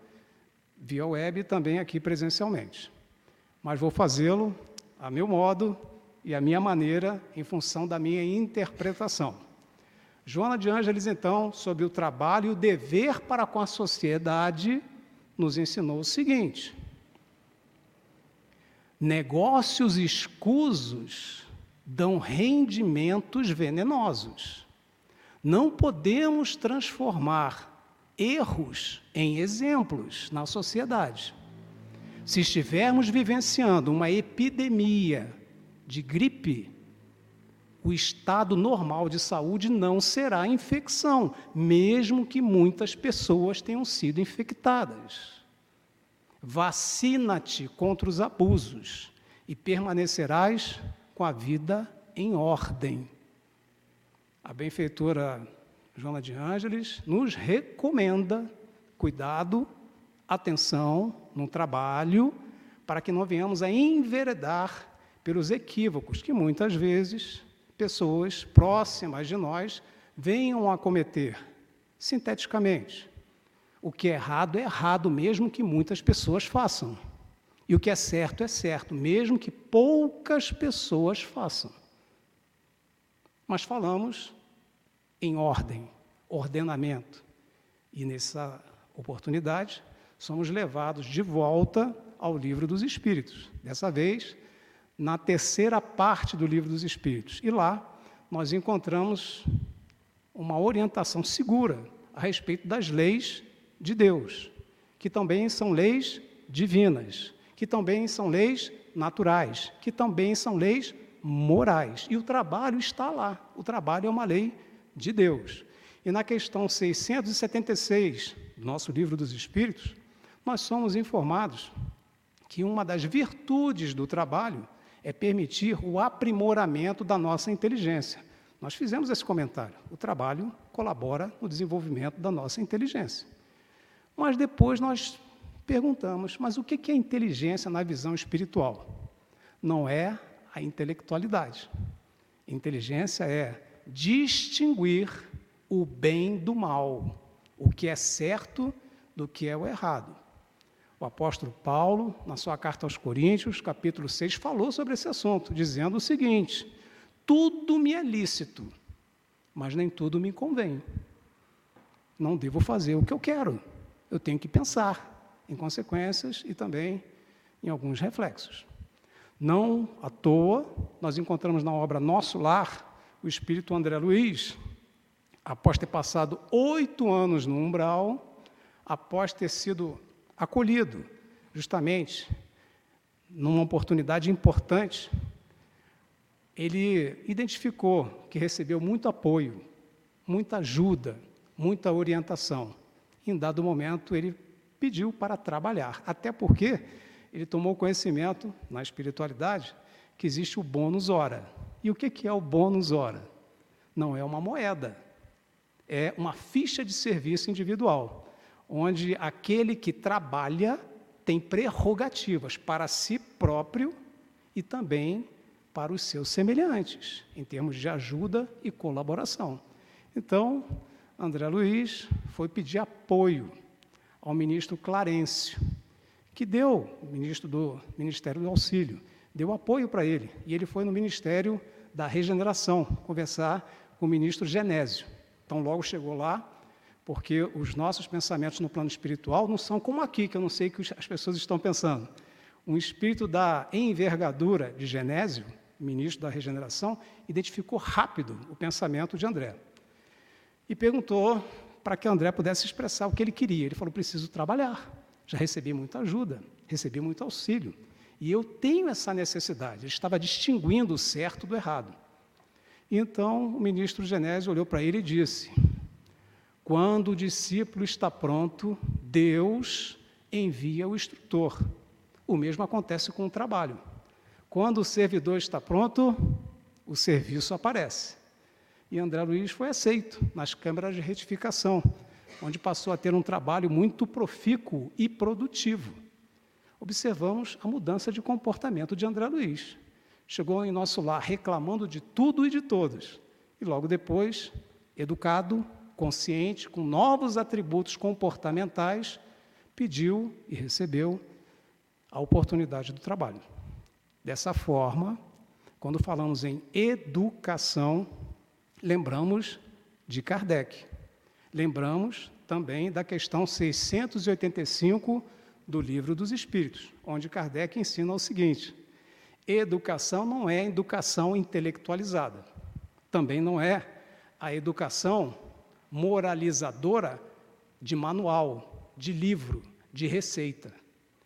via 0.76 1.06
web 1.06 1.40
e 1.40 1.44
também 1.44 1.78
aqui 1.78 1.98
presencialmente. 1.98 2.92
Mas 3.62 3.80
vou 3.80 3.90
fazê-lo 3.90 4.54
a 5.00 5.10
meu 5.10 5.26
modo 5.26 5.74
e 6.22 6.34
a 6.34 6.42
minha 6.42 6.60
maneira, 6.60 7.22
em 7.34 7.42
função 7.42 7.88
da 7.88 7.98
minha 7.98 8.22
interpretação. 8.22 9.36
Joana 10.26 10.58
de 10.58 10.68
Ângeles, 10.68 11.06
então, 11.06 11.54
sobre 11.54 11.86
o 11.86 11.88
trabalho 11.88 12.48
e 12.48 12.52
o 12.52 12.54
dever 12.54 13.18
para 13.18 13.46
com 13.46 13.60
a 13.60 13.66
sociedade, 13.66 14.82
nos 15.38 15.56
ensinou 15.56 16.00
o 16.00 16.04
seguinte: 16.04 16.76
Negócios 19.02 19.96
escusos 19.96 21.42
dão 21.84 22.18
rendimentos 22.18 23.50
venenosos. 23.50 24.64
Não 25.42 25.68
podemos 25.68 26.54
transformar 26.54 27.84
erros 28.16 29.02
em 29.12 29.38
exemplos 29.38 30.30
na 30.30 30.46
sociedade. 30.46 31.34
Se 32.24 32.42
estivermos 32.42 33.08
vivenciando 33.08 33.90
uma 33.90 34.08
epidemia 34.08 35.34
de 35.84 36.00
gripe, 36.00 36.70
o 37.82 37.92
estado 37.92 38.54
normal 38.54 39.08
de 39.08 39.18
saúde 39.18 39.68
não 39.68 40.00
será 40.00 40.46
infecção, 40.46 41.34
mesmo 41.52 42.24
que 42.24 42.40
muitas 42.40 42.94
pessoas 42.94 43.60
tenham 43.60 43.84
sido 43.84 44.20
infectadas. 44.20 45.41
Vacina-te 46.42 47.68
contra 47.68 48.08
os 48.08 48.20
abusos 48.20 49.12
e 49.46 49.54
permanecerás 49.54 50.80
com 51.14 51.24
a 51.24 51.30
vida 51.30 51.88
em 52.16 52.34
ordem. 52.34 53.08
A 54.42 54.52
benfeitora 54.52 55.46
Joana 55.94 56.20
de 56.20 56.32
Ângeles 56.32 57.00
nos 57.06 57.36
recomenda 57.36 58.50
cuidado, 58.98 59.68
atenção 60.26 61.14
no 61.34 61.46
trabalho, 61.46 62.34
para 62.86 63.00
que 63.00 63.12
não 63.12 63.24
venhamos 63.24 63.62
a 63.62 63.70
enveredar 63.70 64.88
pelos 65.22 65.50
equívocos 65.50 66.22
que 66.22 66.32
muitas 66.32 66.74
vezes 66.74 67.42
pessoas 67.78 68.44
próximas 68.44 69.28
de 69.28 69.36
nós 69.36 69.82
venham 70.16 70.70
a 70.70 70.76
cometer, 70.76 71.38
sinteticamente. 71.98 73.11
O 73.82 73.90
que 73.90 74.08
é 74.08 74.12
errado 74.12 74.56
é 74.56 74.62
errado, 74.62 75.10
mesmo 75.10 75.50
que 75.50 75.60
muitas 75.60 76.00
pessoas 76.00 76.44
façam. 76.46 76.96
E 77.68 77.74
o 77.74 77.80
que 77.80 77.90
é 77.90 77.96
certo 77.96 78.44
é 78.44 78.48
certo, 78.48 78.94
mesmo 78.94 79.36
que 79.36 79.50
poucas 79.50 80.52
pessoas 80.52 81.20
façam. 81.20 81.72
Mas 83.44 83.64
falamos 83.64 84.32
em 85.20 85.36
ordem, 85.36 85.90
ordenamento. 86.28 87.24
E 87.92 88.04
nessa 88.04 88.62
oportunidade, 88.94 89.82
somos 90.16 90.48
levados 90.48 91.04
de 91.04 91.20
volta 91.20 91.94
ao 92.20 92.38
livro 92.38 92.68
dos 92.68 92.82
Espíritos. 92.82 93.50
Dessa 93.64 93.90
vez, 93.90 94.36
na 94.96 95.18
terceira 95.18 95.80
parte 95.80 96.36
do 96.36 96.46
livro 96.46 96.70
dos 96.70 96.84
Espíritos. 96.84 97.40
E 97.42 97.50
lá 97.50 97.98
nós 98.30 98.52
encontramos 98.52 99.44
uma 100.32 100.56
orientação 100.56 101.24
segura 101.24 101.82
a 102.14 102.20
respeito 102.20 102.68
das 102.68 102.88
leis 102.88 103.42
de 103.82 103.96
Deus, 103.96 104.48
que 104.96 105.10
também 105.10 105.48
são 105.48 105.72
leis 105.72 106.22
divinas, 106.48 107.34
que 107.56 107.66
também 107.66 108.06
são 108.06 108.28
leis 108.28 108.70
naturais, 108.94 109.72
que 109.80 109.90
também 109.90 110.36
são 110.36 110.56
leis 110.56 110.94
morais. 111.20 112.06
E 112.08 112.16
o 112.16 112.22
trabalho 112.22 112.78
está 112.78 113.10
lá. 113.10 113.44
O 113.56 113.64
trabalho 113.64 114.06
é 114.06 114.10
uma 114.10 114.24
lei 114.24 114.54
de 114.94 115.12
Deus. 115.12 115.64
E 116.04 116.12
na 116.12 116.22
questão 116.22 116.68
676 116.68 118.36
do 118.56 118.64
nosso 118.64 118.92
livro 118.92 119.16
dos 119.16 119.32
Espíritos, 119.32 119.96
nós 120.46 120.60
somos 120.60 120.94
informados 120.94 121.72
que 122.48 122.62
uma 122.62 122.84
das 122.84 123.02
virtudes 123.02 123.94
do 123.94 124.06
trabalho 124.06 124.68
é 125.02 125.12
permitir 125.12 125.76
o 125.84 125.98
aprimoramento 125.98 127.02
da 127.02 127.18
nossa 127.18 127.50
inteligência. 127.50 128.22
Nós 128.60 128.74
fizemos 128.74 129.10
esse 129.10 129.24
comentário. 129.24 129.74
O 129.90 129.96
trabalho 129.96 130.52
colabora 130.72 131.32
no 131.40 131.48
desenvolvimento 131.48 132.20
da 132.20 132.30
nossa 132.30 132.60
inteligência. 132.60 133.26
Mas 134.16 134.36
depois 134.36 134.80
nós 134.80 135.18
perguntamos: 135.66 136.36
mas 136.38 136.58
o 136.58 136.64
que 136.64 136.90
é 136.90 136.94
inteligência 136.94 137.70
na 137.70 137.82
visão 137.82 138.14
espiritual? 138.14 139.10
Não 139.62 139.88
é 139.88 140.18
a 140.54 140.60
intelectualidade. 140.60 141.70
Inteligência 142.46 143.24
é 143.24 143.62
distinguir 143.86 145.08
o 145.68 145.86
bem 145.86 146.36
do 146.36 146.54
mal, 146.54 147.18
o 147.56 147.70
que 147.70 147.88
é 147.88 147.96
certo 147.96 148.74
do 149.16 149.26
que 149.26 149.48
é 149.48 149.56
o 149.56 149.66
errado. 149.66 150.14
O 151.00 151.04
apóstolo 151.04 151.52
Paulo, 151.64 152.14
na 152.26 152.36
sua 152.36 152.56
carta 152.56 152.86
aos 152.86 152.96
Coríntios, 152.96 153.60
capítulo 153.60 154.08
6, 154.08 154.34
falou 154.34 154.70
sobre 154.70 154.94
esse 154.94 155.08
assunto, 155.08 155.52
dizendo 155.52 155.96
o 155.96 156.00
seguinte: 156.00 156.70
tudo 157.26 157.78
me 157.78 157.94
é 157.94 158.02
lícito, 158.02 158.66
mas 159.54 159.74
nem 159.74 159.88
tudo 159.88 160.20
me 160.20 160.32
convém. 160.32 160.82
Não 162.18 162.36
devo 162.36 162.60
fazer 162.60 162.94
o 162.94 163.04
que 163.04 163.12
eu 163.12 163.18
quero. 163.18 163.60
Eu 164.12 164.20
tenho 164.20 164.38
que 164.38 164.46
pensar 164.46 165.42
em 165.48 165.56
consequências 165.56 166.42
e 166.44 166.52
também 166.52 167.02
em 167.62 167.70
alguns 167.70 167.98
reflexos. 167.98 168.66
Não 169.40 169.88
à 170.02 170.10
toa, 170.10 170.66
nós 171.00 171.16
encontramos 171.16 171.64
na 171.64 171.72
obra 171.72 171.98
Nosso 171.98 172.38
Lar 172.38 172.94
o 173.22 173.26
espírito 173.26 173.74
André 173.74 173.96
Luiz, 173.96 174.54
após 175.42 175.78
ter 175.78 175.86
passado 175.86 176.38
oito 176.50 177.10
anos 177.10 177.46
no 177.46 177.56
umbral, 177.56 178.44
após 178.84 179.32
ter 179.32 179.48
sido 179.48 179.98
acolhido, 180.36 181.06
justamente 181.54 182.30
numa 183.30 183.62
oportunidade 183.62 184.30
importante, 184.30 185.10
ele 186.54 187.24
identificou 187.26 188.26
que 188.28 188.38
recebeu 188.38 188.78
muito 188.78 189.08
apoio, 189.08 189.64
muita 190.26 190.58
ajuda, 190.58 191.18
muita 191.56 191.90
orientação. 191.90 192.81
Em 193.26 193.36
dado 193.36 193.62
momento, 193.62 194.16
ele 194.16 194.34
pediu 194.80 195.12
para 195.12 195.36
trabalhar, 195.36 196.02
até 196.06 196.32
porque 196.32 196.80
ele 197.32 197.46
tomou 197.46 197.76
conhecimento 197.76 198.52
na 198.68 198.82
espiritualidade 198.82 199.74
que 200.18 200.26
existe 200.26 200.58
o 200.58 200.62
bônus 200.62 201.08
hora. 201.08 201.48
E 201.82 201.90
o 201.90 201.94
que 201.94 202.26
é 202.26 202.32
o 202.32 202.40
bônus 202.40 202.92
hora? 202.92 203.22
Não 203.94 204.16
é 204.16 204.24
uma 204.24 204.40
moeda, 204.40 204.96
é 205.88 206.14
uma 206.16 206.32
ficha 206.32 206.84
de 206.84 206.92
serviço 206.92 207.50
individual, 207.50 208.26
onde 208.68 209.16
aquele 209.20 209.74
que 209.76 209.92
trabalha 209.92 210.80
tem 211.24 211.38
prerrogativas 211.38 212.56
para 212.56 212.88
si 212.88 213.18
próprio 213.18 213.94
e 214.54 214.62
também 214.62 215.28
para 215.72 215.92
os 215.92 216.02
seus 216.02 216.28
semelhantes, 216.28 217.24
em 217.36 217.44
termos 217.44 217.76
de 217.76 217.88
ajuda 217.88 218.48
e 218.62 218.70
colaboração. 218.70 219.60
Então, 220.14 220.64
André 221.24 221.46
Luiz 221.46 222.08
foi 222.30 222.48
pedir 222.48 222.78
apoio 222.78 223.52
ao 224.20 224.34
ministro 224.34 224.76
Clarencio, 224.76 225.56
que 226.34 226.44
deu, 226.44 226.98
ministro 227.00 227.46
do 227.46 227.80
Ministério 227.96 228.42
do 228.42 228.48
Auxílio, 228.48 229.00
deu 229.32 229.52
apoio 229.52 229.88
para 229.88 230.04
ele. 230.04 230.28
E 230.44 230.52
ele 230.52 230.66
foi 230.66 230.84
no 230.84 230.90
Ministério 230.90 231.60
da 231.94 232.08
Regeneração 232.08 232.84
conversar 232.84 233.70
com 234.00 234.06
o 234.06 234.08
ministro 234.08 234.44
Genésio. 234.44 235.06
Então, 235.46 235.62
logo 235.62 235.80
chegou 235.84 236.12
lá, 236.12 236.60
porque 237.04 237.48
os 237.54 237.76
nossos 237.76 238.08
pensamentos 238.08 238.58
no 238.58 238.68
plano 238.68 238.88
espiritual 238.88 239.46
não 239.46 239.56
são 239.56 239.78
como 239.78 240.02
aqui, 240.02 240.26
que 240.26 240.36
eu 240.36 240.40
não 240.40 240.48
sei 240.48 240.66
o 240.66 240.70
que 240.72 240.92
as 240.92 241.06
pessoas 241.06 241.36
estão 241.36 241.56
pensando. 241.56 242.08
Um 242.66 242.76
espírito 242.76 243.28
da 243.28 243.68
envergadura 243.72 244.72
de 244.72 244.86
Genésio, 244.86 245.44
ministro 245.78 246.22
da 246.22 246.30
Regeneração, 246.30 246.98
identificou 247.28 247.78
rápido 247.78 248.40
o 248.50 248.56
pensamento 248.56 249.16
de 249.16 249.24
André. 249.24 249.54
E 250.72 250.74
perguntou 250.74 251.44
para 251.84 251.98
que 251.98 252.08
André 252.08 252.32
pudesse 252.32 252.64
expressar 252.64 253.06
o 253.06 253.12
que 253.12 253.22
ele 253.22 253.30
queria. 253.30 253.66
Ele 253.66 253.74
falou: 253.74 253.92
preciso 253.92 254.26
trabalhar 254.26 254.90
já 255.26 255.36
recebi 255.36 255.74
muita 255.74 255.98
ajuda, 255.98 256.42
recebi 256.66 256.98
muito 256.98 257.22
auxílio. 257.22 257.74
E 258.18 258.32
eu 258.32 258.42
tenho 258.42 258.88
essa 258.88 259.12
necessidade. 259.12 259.82
Ele 259.82 259.88
estava 259.88 260.18
distinguindo 260.18 260.94
o 260.94 260.98
certo 260.98 261.46
do 261.46 261.54
errado. 261.54 261.94
Então 262.90 263.46
o 263.54 263.60
ministro 263.60 264.02
Genésio 264.02 264.50
olhou 264.50 264.64
para 264.64 264.82
ele 264.82 264.98
e 264.98 265.02
disse: 265.02 265.50
Quando 266.64 267.10
o 267.10 267.16
discípulo 267.16 267.84
está 267.84 268.10
pronto, 268.10 268.78
Deus 269.02 269.98
envia 270.32 270.88
o 270.88 270.96
instrutor. 270.96 271.62
O 272.26 272.34
mesmo 272.34 272.64
acontece 272.64 273.12
com 273.12 273.26
o 273.26 273.30
trabalho. 273.30 273.78
Quando 274.48 274.78
o 274.78 274.84
servidor 274.84 275.36
está 275.36 275.60
pronto, 275.60 276.16
o 276.86 276.96
serviço 276.96 277.52
aparece. 277.52 278.21
E 278.92 278.98
André 278.98 279.22
Luiz 279.22 279.50
foi 279.50 279.70
aceito 279.70 280.20
nas 280.34 280.52
câmaras 280.52 280.94
de 280.94 281.00
retificação 281.00 281.82
onde 282.42 282.58
passou 282.58 282.92
a 282.92 282.96
ter 282.98 283.14
um 283.14 283.22
trabalho 283.22 283.70
muito 283.70 284.06
profícuo 284.06 284.92
e 284.98 285.08
produtivo. 285.08 285.94
Observamos 286.78 287.56
a 287.62 287.68
mudança 287.68 288.12
de 288.12 288.20
comportamento 288.20 288.94
de 288.94 289.06
André 289.06 289.26
Luiz. 289.28 289.78
Chegou 290.26 290.62
em 290.62 290.70
nosso 290.70 291.00
lar 291.00 291.22
reclamando 291.22 291.88
de 291.88 292.02
tudo 292.02 292.44
e 292.44 292.50
de 292.50 292.60
todos, 292.60 293.18
e 293.58 293.64
logo 293.64 293.88
depois, 293.88 294.52
educado, 294.94 295.64
consciente, 295.96 296.68
com 296.68 296.84
novos 296.84 297.38
atributos 297.38 297.96
comportamentais, 297.96 299.18
pediu 299.74 300.34
e 300.46 300.54
recebeu 300.54 301.18
a 302.10 302.20
oportunidade 302.20 302.92
do 302.92 303.00
trabalho. 303.00 303.40
Dessa 304.22 304.52
forma, 304.52 305.18
quando 305.80 305.98
falamos 305.98 306.44
em 306.44 306.62
educação, 306.74 308.06
lembramos 308.82 309.60
de 310.08 310.20
Kardec. 310.20 310.84
Lembramos 311.54 312.32
também 312.46 312.90
da 312.90 313.04
questão 313.04 313.46
685 313.46 315.24
do 315.66 315.80
Livro 315.80 316.14
dos 316.14 316.32
Espíritos, 316.32 316.92
onde 317.06 317.28
Kardec 317.28 317.78
ensina 317.78 318.12
o 318.12 318.18
seguinte: 318.18 318.74
educação 319.46 320.26
não 320.26 320.50
é 320.50 320.64
educação 320.64 321.36
intelectualizada, 321.36 322.44
também 323.10 323.40
não 323.40 323.60
é 323.60 323.86
a 324.40 324.52
educação 324.52 325.38
moralizadora 325.90 327.22
de 327.80 327.94
manual, 327.94 328.92
de 328.96 329.12
livro, 329.12 329.62
de 329.92 330.06
receita. 330.06 330.74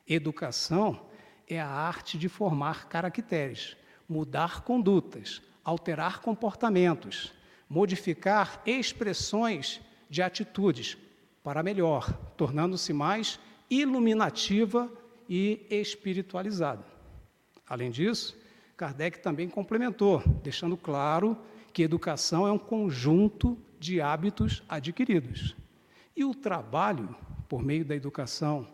Educação 0.06 1.00
é 1.48 1.58
a 1.60 1.68
arte 1.68 2.18
de 2.18 2.28
formar 2.28 2.88
caracteres, 2.88 3.76
mudar 4.08 4.62
condutas, 4.62 5.40
alterar 5.64 6.20
comportamentos, 6.20 7.32
modificar 7.68 8.62
expressões 8.64 9.80
de 10.08 10.22
atitudes 10.22 10.96
para 11.42 11.62
melhor, 11.62 12.12
tornando-se 12.36 12.92
mais 12.92 13.38
iluminativa 13.68 14.90
e 15.28 15.66
espiritualizada. 15.70 16.84
Além 17.68 17.90
disso, 17.90 18.36
Kardec 18.76 19.20
também 19.20 19.48
complementou, 19.48 20.22
deixando 20.42 20.76
claro 20.76 21.36
que 21.72 21.82
educação 21.82 22.46
é 22.46 22.52
um 22.52 22.58
conjunto 22.58 23.58
de 23.78 24.00
hábitos 24.00 24.62
adquiridos. 24.68 25.56
E 26.16 26.24
o 26.24 26.34
trabalho, 26.34 27.14
por 27.48 27.62
meio 27.62 27.84
da 27.84 27.94
educação, 27.94 28.66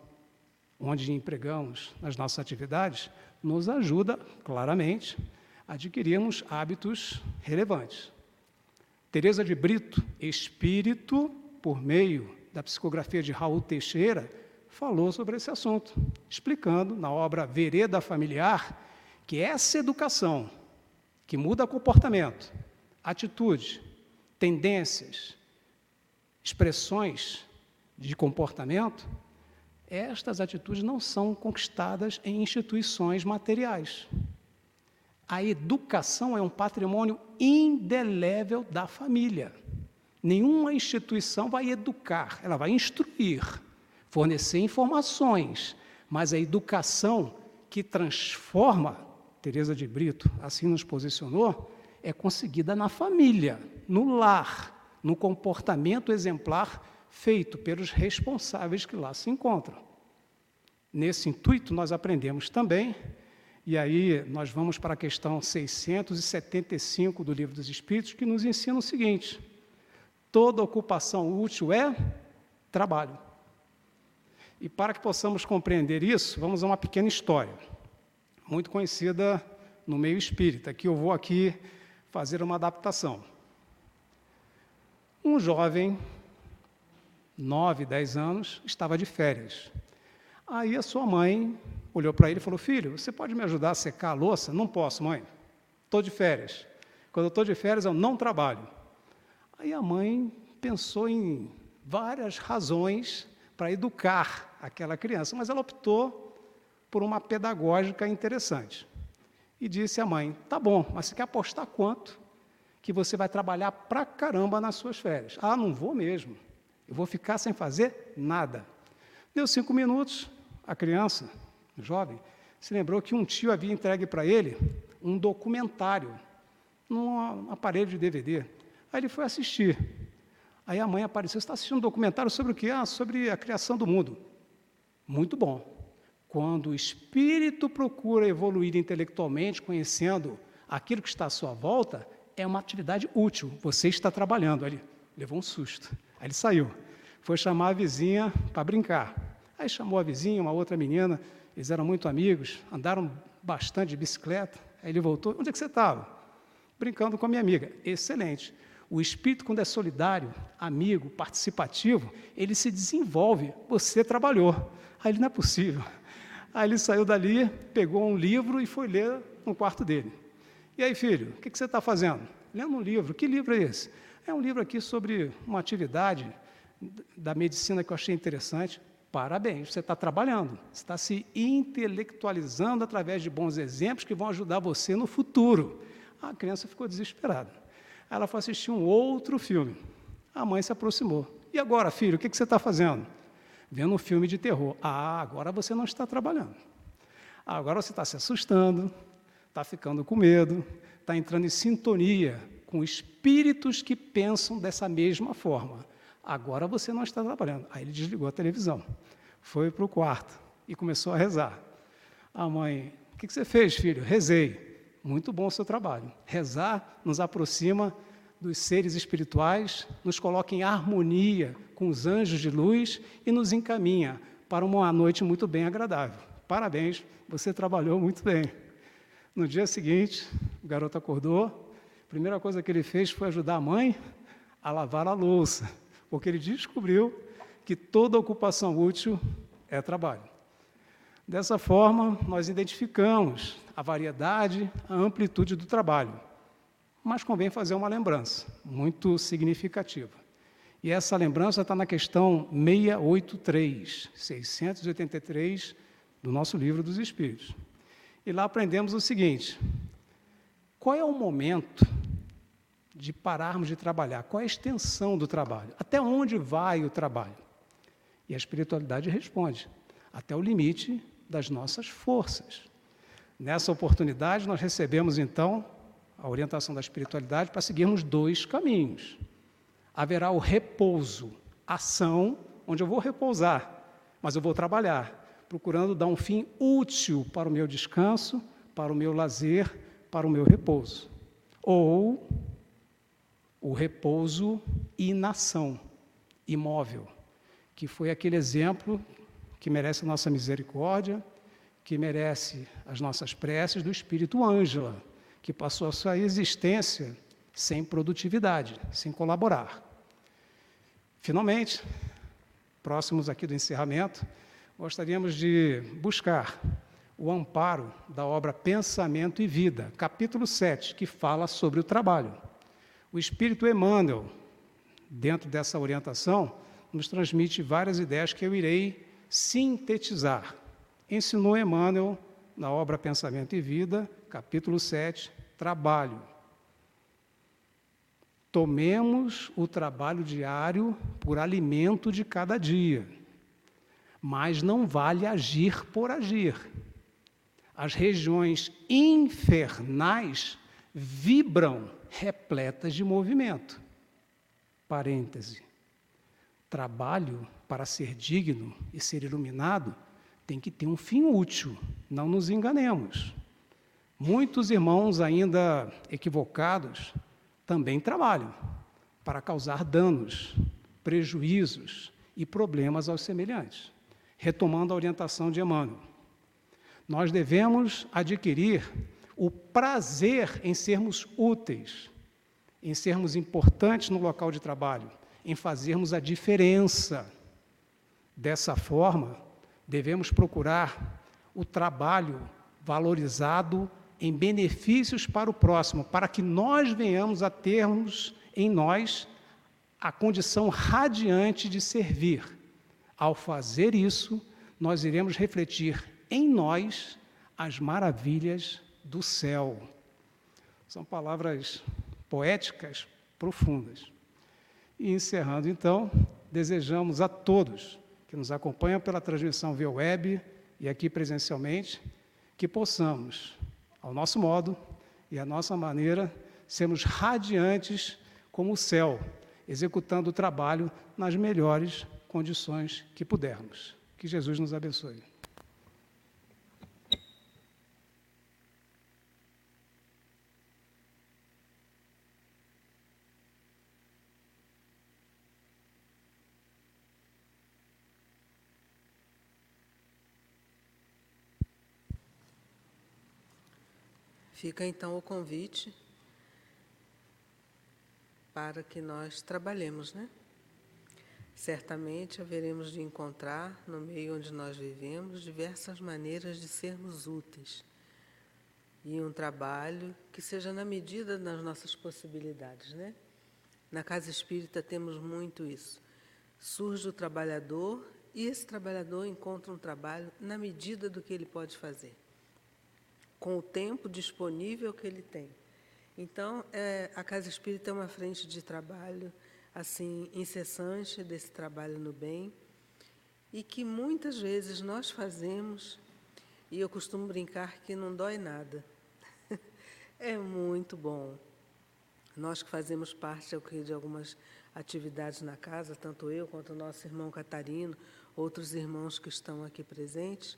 onde 0.79 1.11
empregamos 1.11 1.93
nas 2.01 2.15
nossas 2.15 2.39
atividades, 2.39 3.09
nos 3.41 3.67
ajuda, 3.67 4.17
claramente, 4.43 5.17
a 5.67 5.73
adquirirmos 5.73 6.43
hábitos 6.49 7.21
relevantes. 7.41 8.12
Teresa 9.13 9.43
de 9.43 9.53
Brito, 9.53 10.03
espírito, 10.19 11.29
por 11.61 11.79
meio 11.79 12.35
da 12.51 12.63
psicografia 12.63 13.21
de 13.21 13.31
Raul 13.31 13.61
Teixeira, 13.61 14.27
falou 14.67 15.11
sobre 15.11 15.37
esse 15.37 15.51
assunto, 15.51 15.93
explicando 16.27 16.95
na 16.95 17.11
obra 17.11 17.45
Vereda 17.45 18.01
Familiar 18.01 18.75
que 19.27 19.39
essa 19.39 19.77
educação 19.77 20.49
que 21.27 21.37
muda 21.37 21.67
comportamento, 21.67 22.51
atitude, 23.03 23.83
tendências, 24.39 25.37
expressões 26.43 27.45
de 27.95 28.15
comportamento, 28.15 29.07
estas 29.85 30.41
atitudes 30.41 30.81
não 30.81 30.99
são 30.99 31.35
conquistadas 31.35 32.19
em 32.23 32.41
instituições 32.41 33.23
materiais. 33.23 34.07
A 35.27 35.43
educação 35.43 36.37
é 36.37 36.41
um 36.41 36.49
patrimônio 36.49 37.19
indelével 37.39 38.65
da 38.69 38.87
família. 38.87 39.53
Nenhuma 40.21 40.73
instituição 40.73 41.49
vai 41.49 41.69
educar, 41.69 42.39
ela 42.43 42.55
vai 42.55 42.69
instruir, 42.69 43.43
fornecer 44.09 44.59
informações, 44.59 45.75
mas 46.09 46.33
a 46.33 46.39
educação 46.39 47.35
que 47.69 47.83
transforma, 47.83 48.97
Teresa 49.41 49.75
de 49.75 49.87
Brito 49.87 50.31
assim 50.41 50.67
nos 50.67 50.83
posicionou, 50.83 51.71
é 52.01 52.13
conseguida 52.13 52.75
na 52.75 52.87
família, 52.87 53.59
no 53.87 54.15
lar, 54.17 54.99
no 55.01 55.15
comportamento 55.15 56.11
exemplar 56.11 56.81
feito 57.09 57.57
pelos 57.57 57.91
responsáveis 57.91 58.85
que 58.85 58.95
lá 58.95 59.13
se 59.13 59.29
encontram. 59.29 59.77
Nesse 60.91 61.29
intuito, 61.29 61.73
nós 61.73 61.91
aprendemos 61.91 62.49
também, 62.49 62.95
e 63.65 63.77
aí 63.77 64.23
nós 64.27 64.49
vamos 64.49 64.77
para 64.77 64.93
a 64.93 64.97
questão 64.97 65.41
675 65.41 67.23
do 67.23 67.31
Livro 67.31 67.55
dos 67.55 67.69
Espíritos, 67.69 68.13
que 68.13 68.25
nos 68.25 68.43
ensina 68.43 68.77
o 68.77 68.81
seguinte: 68.81 69.39
toda 70.31 70.61
ocupação 70.61 71.41
útil 71.41 71.71
é 71.71 71.95
trabalho. 72.71 73.17
E 74.59 74.67
para 74.67 74.93
que 74.93 74.99
possamos 74.99 75.45
compreender 75.45 76.03
isso, 76.03 76.39
vamos 76.39 76.63
a 76.63 76.67
uma 76.67 76.77
pequena 76.77 77.07
história, 77.07 77.53
muito 78.47 78.69
conhecida 78.69 79.43
no 79.87 79.97
meio 79.97 80.17
espírita, 80.17 80.73
que 80.73 80.87
eu 80.87 80.95
vou 80.95 81.11
aqui 81.11 81.53
fazer 82.09 82.43
uma 82.43 82.55
adaptação. 82.55 83.23
Um 85.23 85.39
jovem, 85.39 85.97
9, 87.37 87.85
10 87.85 88.17
anos, 88.17 88.61
estava 88.65 88.97
de 88.97 89.05
férias. 89.05 89.71
Aí 90.45 90.75
a 90.75 90.81
sua 90.81 91.05
mãe 91.05 91.57
olhou 91.93 92.13
para 92.13 92.29
ele 92.29 92.39
e 92.39 92.41
falou: 92.41 92.57
Filho, 92.57 92.97
você 92.97 93.11
pode 93.11 93.35
me 93.35 93.43
ajudar 93.43 93.71
a 93.71 93.75
secar 93.75 94.09
a 94.09 94.13
louça? 94.13 94.51
Não 94.51 94.67
posso, 94.67 95.03
mãe. 95.03 95.23
Estou 95.85 96.01
de 96.01 96.09
férias. 96.09 96.65
Quando 97.11 97.27
estou 97.27 97.45
de 97.45 97.53
férias, 97.53 97.85
eu 97.85 97.93
não 97.93 98.17
trabalho. 98.17 98.67
Aí 99.59 99.71
a 99.71 99.81
mãe 99.81 100.31
pensou 100.59 101.07
em 101.07 101.51
várias 101.85 102.37
razões 102.37 103.27
para 103.55 103.71
educar 103.71 104.57
aquela 104.61 104.97
criança, 104.97 105.35
mas 105.35 105.49
ela 105.49 105.61
optou 105.61 106.23
por 106.89 107.03
uma 107.03 107.21
pedagógica 107.21 108.07
interessante. 108.07 108.87
E 109.61 109.69
disse 109.69 110.01
à 110.01 110.05
mãe: 110.05 110.35
Tá 110.49 110.59
bom, 110.59 110.89
mas 110.93 111.05
você 111.05 111.15
quer 111.15 111.23
apostar 111.23 111.67
quanto? 111.67 112.19
Que 112.81 112.91
você 112.91 113.15
vai 113.15 113.29
trabalhar 113.29 113.71
pra 113.71 114.05
caramba 114.05 114.59
nas 114.59 114.75
suas 114.75 114.99
férias. 114.99 115.37
Ah, 115.41 115.55
não 115.55 115.73
vou 115.73 115.93
mesmo. 115.95 116.35
Eu 116.87 116.95
vou 116.95 117.05
ficar 117.05 117.37
sem 117.37 117.53
fazer 117.53 118.13
nada. 118.17 118.65
Deu 119.33 119.47
cinco 119.47 119.73
minutos, 119.73 120.29
a 120.67 120.75
criança, 120.75 121.29
jovem, 121.77 122.19
se 122.59 122.73
lembrou 122.73 123.01
que 123.01 123.15
um 123.15 123.25
tio 123.25 123.51
havia 123.51 123.73
entregue 123.73 124.05
para 124.05 124.25
ele 124.25 124.57
um 125.01 125.17
documentário 125.17 126.17
num 126.87 127.51
aparelho 127.51 127.87
de 127.87 127.97
DVD. 127.97 128.45
Aí 128.91 129.01
ele 129.01 129.09
foi 129.09 129.25
assistir. 129.25 129.77
Aí 130.65 130.79
a 130.79 130.87
mãe 130.87 131.03
apareceu, 131.03 131.39
está 131.39 131.53
assistindo 131.53 131.77
um 131.77 131.81
documentário 131.81 132.31
sobre 132.31 132.51
o 132.51 132.55
que? 132.55 132.69
Ah, 132.69 132.85
sobre 132.85 133.29
a 133.29 133.35
criação 133.35 133.77
do 133.77 133.85
mundo. 133.85 134.17
Muito 135.05 135.35
bom. 135.35 135.73
Quando 136.27 136.69
o 136.69 136.75
espírito 136.75 137.69
procura 137.69 138.27
evoluir 138.27 138.75
intelectualmente, 138.75 139.61
conhecendo 139.61 140.39
aquilo 140.67 141.01
que 141.01 141.09
está 141.09 141.25
à 141.25 141.29
sua 141.29 141.53
volta, 141.53 142.07
é 142.37 142.47
uma 142.47 142.59
atividade 142.59 143.09
útil. 143.13 143.51
Você 143.61 143.89
está 143.89 144.09
trabalhando. 144.09 144.63
Aí 144.63 144.73
ele 144.73 144.83
levou 145.17 145.37
um 145.37 145.41
susto. 145.41 145.95
Aí 146.19 146.27
ele 146.27 146.33
saiu. 146.33 146.71
Foi 147.21 147.37
chamar 147.37 147.69
a 147.69 147.73
vizinha 147.73 148.33
para 148.51 148.63
brincar. 148.63 149.15
Aí 149.57 149.69
chamou 149.69 149.99
a 149.99 150.03
vizinha, 150.03 150.41
uma 150.41 150.51
outra 150.51 150.75
menina, 150.75 151.19
eles 151.55 151.71
eram 151.71 151.85
muito 151.85 152.07
amigos, 152.07 152.59
andaram 152.71 153.11
bastante 153.41 153.89
de 153.89 153.97
bicicleta. 153.97 154.59
Aí 154.81 154.89
ele 154.89 154.99
voltou. 154.99 155.35
Onde 155.39 155.49
é 155.49 155.51
que 155.51 155.57
você 155.57 155.65
estava? 155.65 156.07
Brincando 156.79 157.17
com 157.17 157.25
a 157.25 157.29
minha 157.29 157.41
amiga. 157.41 157.71
Excelente. 157.85 158.53
O 158.89 158.99
espírito, 158.99 159.45
quando 159.45 159.59
é 159.59 159.65
solidário, 159.65 160.33
amigo, 160.59 161.09
participativo, 161.09 162.11
ele 162.35 162.53
se 162.53 162.69
desenvolve. 162.69 163.53
Você 163.69 164.03
trabalhou. 164.03 164.71
Aí 165.03 165.11
ele 165.11 165.19
não 165.19 165.27
é 165.27 165.29
possível. 165.29 165.83
Aí 166.53 166.69
ele 166.69 166.77
saiu 166.77 167.03
dali, 167.03 167.49
pegou 167.73 168.07
um 168.07 168.15
livro 168.15 168.61
e 168.61 168.65
foi 168.65 168.87
ler 168.87 169.19
no 169.45 169.55
quarto 169.55 169.83
dele. 169.83 170.11
E 170.77 170.83
aí, 170.83 170.95
filho, 170.95 171.33
o 171.37 171.41
que, 171.41 171.55
você 171.55 171.65
está 171.65 171.81
fazendo? 171.81 172.21
Lendo 172.53 172.75
um 172.75 172.81
livro. 172.81 173.13
Que 173.13 173.27
livro 173.27 173.55
é 173.55 173.63
esse? 173.63 173.89
É 174.25 174.33
um 174.33 174.41
livro 174.41 174.61
aqui 174.61 174.79
sobre 174.79 175.31
uma 175.45 175.59
atividade 175.59 176.31
da 177.15 177.33
medicina 177.33 177.83
que 177.83 177.91
eu 177.91 177.95
achei 177.95 178.13
interessante. 178.13 178.81
Parabéns, 179.13 179.71
você 179.71 179.79
está 179.79 179.95
trabalhando, 179.95 180.57
está 180.73 180.97
se 180.97 181.23
intelectualizando 181.35 182.83
através 182.83 183.21
de 183.21 183.29
bons 183.29 183.59
exemplos 183.59 184.03
que 184.03 184.15
vão 184.15 184.29
ajudar 184.29 184.57
você 184.57 184.95
no 184.95 185.05
futuro. 185.05 185.83
A 186.19 186.33
criança 186.33 186.67
ficou 186.67 186.87
desesperada. 186.87 187.51
Ela 188.09 188.25
foi 188.25 188.39
assistir 188.39 188.71
um 188.71 188.83
outro 188.83 189.37
filme. 189.37 189.77
A 190.33 190.43
mãe 190.43 190.63
se 190.63 190.71
aproximou. 190.71 191.27
E 191.53 191.59
agora, 191.59 191.91
filho, 191.91 192.15
o 192.15 192.17
que, 192.17 192.27
você 192.27 192.43
está 192.43 192.57
fazendo? 192.57 193.05
Vendo 193.69 193.93
um 193.93 193.99
filme 193.99 194.25
de 194.25 194.39
terror. 194.39 194.75
Ah, 194.81 195.21
agora 195.21 195.51
você 195.51 195.75
não 195.75 195.83
está 195.83 196.07
trabalhando. 196.07 196.55
Agora 197.45 197.83
você 197.83 197.91
está 197.91 198.03
se 198.03 198.15
assustando, 198.15 198.91
está 199.47 199.63
ficando 199.63 200.03
com 200.03 200.15
medo, 200.15 200.65
está 200.99 201.15
entrando 201.15 201.45
em 201.45 201.49
sintonia 201.49 202.41
com 202.65 202.83
espíritos 202.83 203.83
que 203.83 203.95
pensam 203.95 204.57
dessa 204.57 204.89
mesma 204.89 205.35
forma. 205.35 205.85
Agora 206.23 206.67
você 206.67 206.93
não 206.93 207.03
está 207.03 207.23
trabalhando. 207.23 207.67
Aí 207.69 207.83
ele 207.83 207.91
desligou 207.91 208.27
a 208.27 208.31
televisão, 208.31 208.81
foi 209.41 209.69
para 209.69 209.83
o 209.83 209.89
quarto 209.89 210.39
e 210.67 210.75
começou 210.75 211.13
a 211.13 211.17
rezar. 211.17 211.59
A 212.33 212.47
mãe, 212.47 212.93
o 213.13 213.17
que 213.17 213.31
você 213.31 213.43
fez, 213.43 213.75
filho? 213.75 214.01
Rezei. 214.01 214.71
Muito 215.03 215.33
bom 215.33 215.47
o 215.47 215.51
seu 215.51 215.65
trabalho. 215.65 216.11
Rezar 216.25 217.01
nos 217.03 217.19
aproxima 217.19 217.93
dos 218.39 218.57
seres 218.57 218.95
espirituais, 218.95 219.87
nos 220.03 220.19
coloca 220.19 220.55
em 220.55 220.63
harmonia 220.63 221.55
com 221.75 221.89
os 221.89 222.07
anjos 222.07 222.39
de 222.39 222.49
luz 222.49 223.01
e 223.25 223.31
nos 223.31 223.51
encaminha 223.51 224.19
para 224.47 224.65
uma 224.65 224.91
noite 224.93 225.23
muito 225.23 225.45
bem 225.45 225.65
agradável. 225.65 226.19
Parabéns, 226.47 227.03
você 227.27 227.53
trabalhou 227.53 227.99
muito 227.99 228.23
bem. 228.23 228.51
No 229.35 229.47
dia 229.47 229.65
seguinte, 229.65 230.27
o 230.63 230.67
garoto 230.67 230.97
acordou. 230.97 231.73
A 232.05 232.09
primeira 232.09 232.39
coisa 232.39 232.61
que 232.61 232.71
ele 232.71 232.83
fez 232.83 233.09
foi 233.09 233.27
ajudar 233.29 233.55
a 233.55 233.61
mãe 233.61 233.95
a 234.61 234.71
lavar 234.71 235.07
a 235.07 235.13
louça, 235.13 235.69
porque 236.13 236.29
ele 236.29 236.37
descobriu 236.37 237.11
que 237.65 237.75
toda 237.75 238.19
ocupação 238.19 238.77
útil 238.77 239.19
é 239.67 239.81
trabalho. 239.81 240.21
Dessa 241.27 241.57
forma, 241.57 242.19
nós 242.27 242.49
identificamos 242.49 243.57
a 243.75 243.81
variedade, 243.81 244.71
a 244.87 244.93
amplitude 244.93 245.55
do 245.55 245.65
trabalho. 245.65 246.13
Mas 247.03 247.23
convém 247.23 247.49
fazer 247.49 247.73
uma 247.73 247.87
lembrança 247.87 248.45
muito 248.63 249.17
significativa. 249.17 250.15
E 250.83 250.91
essa 250.91 251.17
lembrança 251.17 251.63
está 251.63 251.73
na 251.73 251.87
questão 251.87 252.47
683, 252.51 254.11
683 254.13 255.75
do 256.21 256.31
nosso 256.31 256.57
livro 256.57 256.83
dos 256.83 256.99
Espíritos. 256.99 257.55
E 258.23 258.31
lá 258.31 258.43
aprendemos 258.43 258.93
o 258.93 259.01
seguinte: 259.01 259.59
qual 260.79 260.95
é 260.95 261.03
o 261.03 261.11
momento 261.11 261.83
de 263.03 263.11
pararmos 263.11 263.67
de 263.67 263.75
trabalhar? 263.75 264.23
Qual 264.23 264.39
é 264.39 264.43
a 264.43 264.45
extensão 264.45 265.17
do 265.17 265.27
trabalho? 265.27 265.73
Até 265.77 265.99
onde 265.99 266.37
vai 266.37 266.85
o 266.85 266.89
trabalho? 266.89 267.35
E 268.29 268.33
a 268.33 268.37
espiritualidade 268.37 269.09
responde: 269.09 269.69
até 270.13 270.33
o 270.33 270.41
limite 270.41 271.03
das 271.29 271.49
nossas 271.49 271.89
forças. 271.89 272.61
Nessa 273.37 273.73
oportunidade, 273.73 274.47
nós 274.47 274.61
recebemos 274.61 275.17
então 275.17 275.65
a 276.17 276.29
orientação 276.29 276.73
da 276.73 276.79
espiritualidade 276.79 277.51
para 277.51 277.61
seguirmos 277.61 278.03
dois 278.03 278.45
caminhos. 278.45 279.19
Haverá 279.93 280.31
o 280.31 280.37
repouso, 280.37 281.33
ação, 281.67 282.37
onde 282.65 282.81
eu 282.83 282.87
vou 282.87 282.99
repousar, 282.99 283.83
mas 284.21 284.37
eu 284.37 284.41
vou 284.41 284.53
trabalhar, 284.53 285.45
procurando 285.49 285.93
dar 285.93 286.07
um 286.07 286.15
fim 286.15 286.47
útil 286.57 287.27
para 287.33 287.49
o 287.49 287.51
meu 287.51 287.67
descanso, 287.67 288.41
para 288.73 288.93
o 288.93 288.95
meu 288.95 289.11
lazer, 289.11 289.77
para 290.09 290.25
o 290.25 290.29
meu 290.29 290.45
repouso. 290.45 291.11
Ou 291.61 292.25
o 293.63 293.71
repouso 293.71 294.61
inação, 294.97 295.79
imóvel, 296.45 297.07
que 297.73 297.87
foi 297.87 298.11
aquele 298.11 298.35
exemplo 298.35 299.03
que 299.57 299.69
merece 299.69 300.03
a 300.03 300.07
nossa 300.07 300.29
misericórdia, 300.29 301.23
que 301.81 301.97
merece 301.97 302.67
as 302.85 302.99
nossas 302.99 303.33
preces 303.33 303.81
do 303.81 303.89
espírito 303.89 304.43
Ângela, 304.43 305.01
que 305.41 305.53
passou 305.53 305.87
a 305.87 305.93
sua 305.93 306.17
existência 306.17 307.15
sem 307.53 307.85
produtividade, 307.85 308.77
sem 308.91 309.13
colaborar. 309.13 309.81
Finalmente, 311.21 311.81
próximos 312.81 313.29
aqui 313.29 313.47
do 313.47 313.53
encerramento, 313.53 314.27
gostaríamos 314.77 315.35
de 315.35 315.81
buscar 316.01 316.61
o 317.17 317.31
amparo 317.31 317.93
da 318.09 318.25
obra 318.25 318.51
Pensamento 318.51 319.41
e 319.41 319.47
Vida, 319.47 319.89
capítulo 319.95 320.45
7, 320.45 320.95
que 320.95 321.05
fala 321.05 321.47
sobre 321.47 321.79
o 321.79 321.83
trabalho. 321.83 322.33
O 323.13 323.19
Espírito 323.19 323.67
Emmanuel, 323.67 324.25
dentro 325.07 325.47
dessa 325.47 325.77
orientação, 325.77 326.51
nos 326.91 327.07
transmite 327.07 327.61
várias 327.61 327.99
ideias 327.99 328.33
que 328.33 328.43
eu 328.43 328.55
irei 328.55 329.07
sintetizar. 329.29 330.55
Ensinou 331.07 331.55
Emmanuel 331.55 332.17
na 332.57 332.71
obra 332.71 332.97
Pensamento 332.97 333.55
e 333.55 333.61
Vida, 333.61 334.09
capítulo 334.31 334.79
7, 334.79 335.31
trabalho. 335.55 336.19
Tomemos 338.51 339.51
o 339.55 339.67
trabalho 339.67 340.23
diário 340.23 340.97
por 341.19 341.37
alimento 341.37 342.11
de 342.11 342.25
cada 342.25 342.57
dia, 342.57 343.07
mas 344.19 344.63
não 344.63 344.87
vale 344.87 345.27
agir 345.27 345.85
por 345.85 346.09
agir. 346.09 346.55
As 347.77 347.93
regiões 347.93 348.71
infernais 348.89 350.57
vibram 350.93 351.89
repletas 352.09 352.93
de 352.93 353.03
movimento. 353.03 353.81
Parêntese. 354.87 355.63
Trabalho 356.69 357.47
para 357.67 357.85
ser 357.85 358.13
digno 358.13 358.75
e 358.93 358.99
ser 358.99 359.23
iluminado 359.23 359.95
tem 360.45 360.59
que 360.59 360.69
ter 360.69 360.85
um 360.85 360.97
fim 360.97 361.23
útil, 361.23 361.77
não 362.09 362.27
nos 362.27 362.49
enganemos. 362.49 363.33
Muitos 364.19 364.69
irmãos 364.69 365.19
ainda 365.19 365.91
equivocados 366.09 367.13
também 367.65 367.99
trabalham 367.99 368.53
para 369.23 369.41
causar 369.41 369.83
danos, 369.83 370.55
prejuízos 371.03 372.11
e 372.35 372.45
problemas 372.45 373.07
aos 373.09 373.21
semelhantes. 373.21 373.91
Retomando 374.37 374.93
a 374.93 374.95
orientação 374.95 375.49
de 375.49 375.61
Emmanuel, 375.61 375.99
nós 377.07 377.31
devemos 377.31 378.07
adquirir 378.11 378.91
o 379.35 379.49
prazer 379.49 380.61
em 380.63 380.73
sermos 380.73 381.27
úteis, 381.37 382.09
em 382.81 382.93
sermos 382.93 383.35
importantes 383.35 384.09
no 384.09 384.19
local 384.19 384.51
de 384.51 384.59
trabalho, 384.59 385.09
em 385.43 385.55
fazermos 385.55 386.13
a 386.13 386.19
diferença. 386.19 387.25
Dessa 388.35 388.75
forma, 388.75 389.37
devemos 389.87 390.31
procurar 390.31 391.21
o 391.53 391.63
trabalho 391.63 392.41
valorizado 392.81 393.89
em 394.19 394.31
benefícios 394.31 395.27
para 395.27 395.49
o 395.49 395.53
próximo, 395.53 396.03
para 396.03 396.27
que 396.27 396.41
nós 396.41 396.91
venhamos 396.91 397.43
a 397.43 397.49
termos 397.49 398.35
em 398.55 398.69
nós 398.69 399.27
a 399.99 400.11
condição 400.11 400.69
radiante 400.69 401.69
de 401.69 401.79
servir. 401.79 402.43
Ao 403.17 403.33
fazer 403.33 403.95
isso, 403.95 404.45
nós 404.79 405.05
iremos 405.05 405.37
refletir 405.37 406.03
em 406.29 406.47
nós 406.49 407.17
as 407.57 407.79
maravilhas 407.79 408.81
do 409.03 409.21
céu. 409.21 409.77
São 410.87 411.03
palavras 411.03 411.83
poéticas 412.29 413.07
profundas. 413.37 414.11
E 414.97 415.11
encerrando 415.11 415.67
então, 415.67 416.09
desejamos 416.51 417.19
a 417.19 417.27
todos 417.27 417.99
que 418.27 418.35
nos 418.35 418.51
acompanham 418.51 418.99
pela 418.99 419.19
transmissão 419.19 419.73
via 419.73 419.89
web 419.89 420.39
e 420.79 420.89
aqui 420.89 421.09
presencialmente, 421.09 422.01
que 422.57 422.67
possamos, 422.67 423.57
ao 424.01 424.13
nosso 424.13 424.39
modo 424.39 424.77
e 425.31 425.39
à 425.39 425.45
nossa 425.45 425.75
maneira, 425.75 426.33
sermos 426.67 427.03
radiantes 427.03 428.17
como 428.51 428.73
o 428.73 428.77
céu, 428.77 429.19
executando 429.67 430.29
o 430.29 430.33
trabalho 430.33 430.91
nas 431.17 431.35
melhores 431.35 432.05
condições 432.27 433.05
que 433.15 433.23
pudermos. 433.25 433.95
Que 434.17 434.27
Jesus 434.27 434.59
nos 434.59 434.73
abençoe. 434.73 435.32
Fica 454.63 454.85
então 454.85 455.17
o 455.17 455.21
convite 455.21 455.93
para 458.53 458.81
que 458.81 459.01
nós 459.01 459.41
trabalhemos, 459.41 460.13
né? 460.13 460.29
Certamente 461.53 462.41
haveremos 462.41 462.89
de 462.89 463.01
encontrar 463.01 463.83
no 463.85 463.99
meio 463.99 464.37
onde 464.37 464.53
nós 464.53 464.77
vivemos 464.77 465.41
diversas 465.41 465.99
maneiras 465.99 466.61
de 466.61 466.69
sermos 466.69 467.27
úteis 467.27 467.83
e 469.03 469.19
um 469.19 469.33
trabalho 469.33 470.15
que 470.31 470.41
seja 470.41 470.71
na 470.71 470.85
medida 470.85 471.37
das 471.37 471.61
nossas 471.61 471.93
possibilidades, 471.93 472.93
né? 472.93 473.13
Na 473.91 474.01
casa 474.01 474.29
espírita 474.29 474.81
temos 474.81 475.19
muito 475.19 475.65
isso. 475.65 476.01
Surge 476.57 477.09
o 477.09 477.11
trabalhador 477.11 478.09
e 478.33 478.45
esse 478.45 478.65
trabalhador 478.65 479.25
encontra 479.25 479.73
um 479.73 479.77
trabalho 479.77 480.31
na 480.39 480.57
medida 480.57 481.09
do 481.09 481.21
que 481.21 481.33
ele 481.33 481.45
pode 481.45 481.75
fazer 481.77 482.22
com 483.43 483.57
o 483.57 483.61
tempo 483.61 484.07
disponível 484.07 484.93
que 484.93 485.05
ele 485.05 485.21
tem. 485.21 485.49
Então, 486.17 486.63
é, 486.71 487.11
a 487.13 487.25
Casa 487.25 487.49
Espírita 487.49 487.89
é 487.89 487.93
uma 487.93 488.07
frente 488.07 488.47
de 488.47 488.61
trabalho 488.61 489.33
assim 489.75 490.29
incessante 490.33 491.21
desse 491.25 491.51
trabalho 491.51 491.99
no 491.99 492.13
bem 492.13 492.53
e 493.51 493.61
que 493.61 493.83
muitas 493.83 494.39
vezes 494.39 494.79
nós 494.79 495.11
fazemos 495.11 495.99
e 496.71 496.79
eu 496.79 496.87
costumo 496.87 497.27
brincar 497.27 497.81
que 497.81 497.97
não 497.97 498.15
dói 498.15 498.37
nada. 498.37 498.81
é 500.17 500.37
muito 500.37 500.95
bom. 500.95 501.37
Nós 502.37 502.63
que 502.63 502.69
fazemos 502.69 503.13
parte 503.13 503.57
de 503.83 503.91
algumas 503.91 504.37
atividades 504.73 505.41
na 505.41 505.57
casa, 505.57 505.97
tanto 505.97 506.31
eu 506.31 506.47
quanto 506.47 506.71
o 506.71 506.77
nosso 506.77 507.05
irmão 507.05 507.29
Catarino, 507.29 507.97
outros 508.37 508.73
irmãos 508.73 509.19
que 509.19 509.27
estão 509.27 509.65
aqui 509.65 509.83
presentes, 509.83 510.57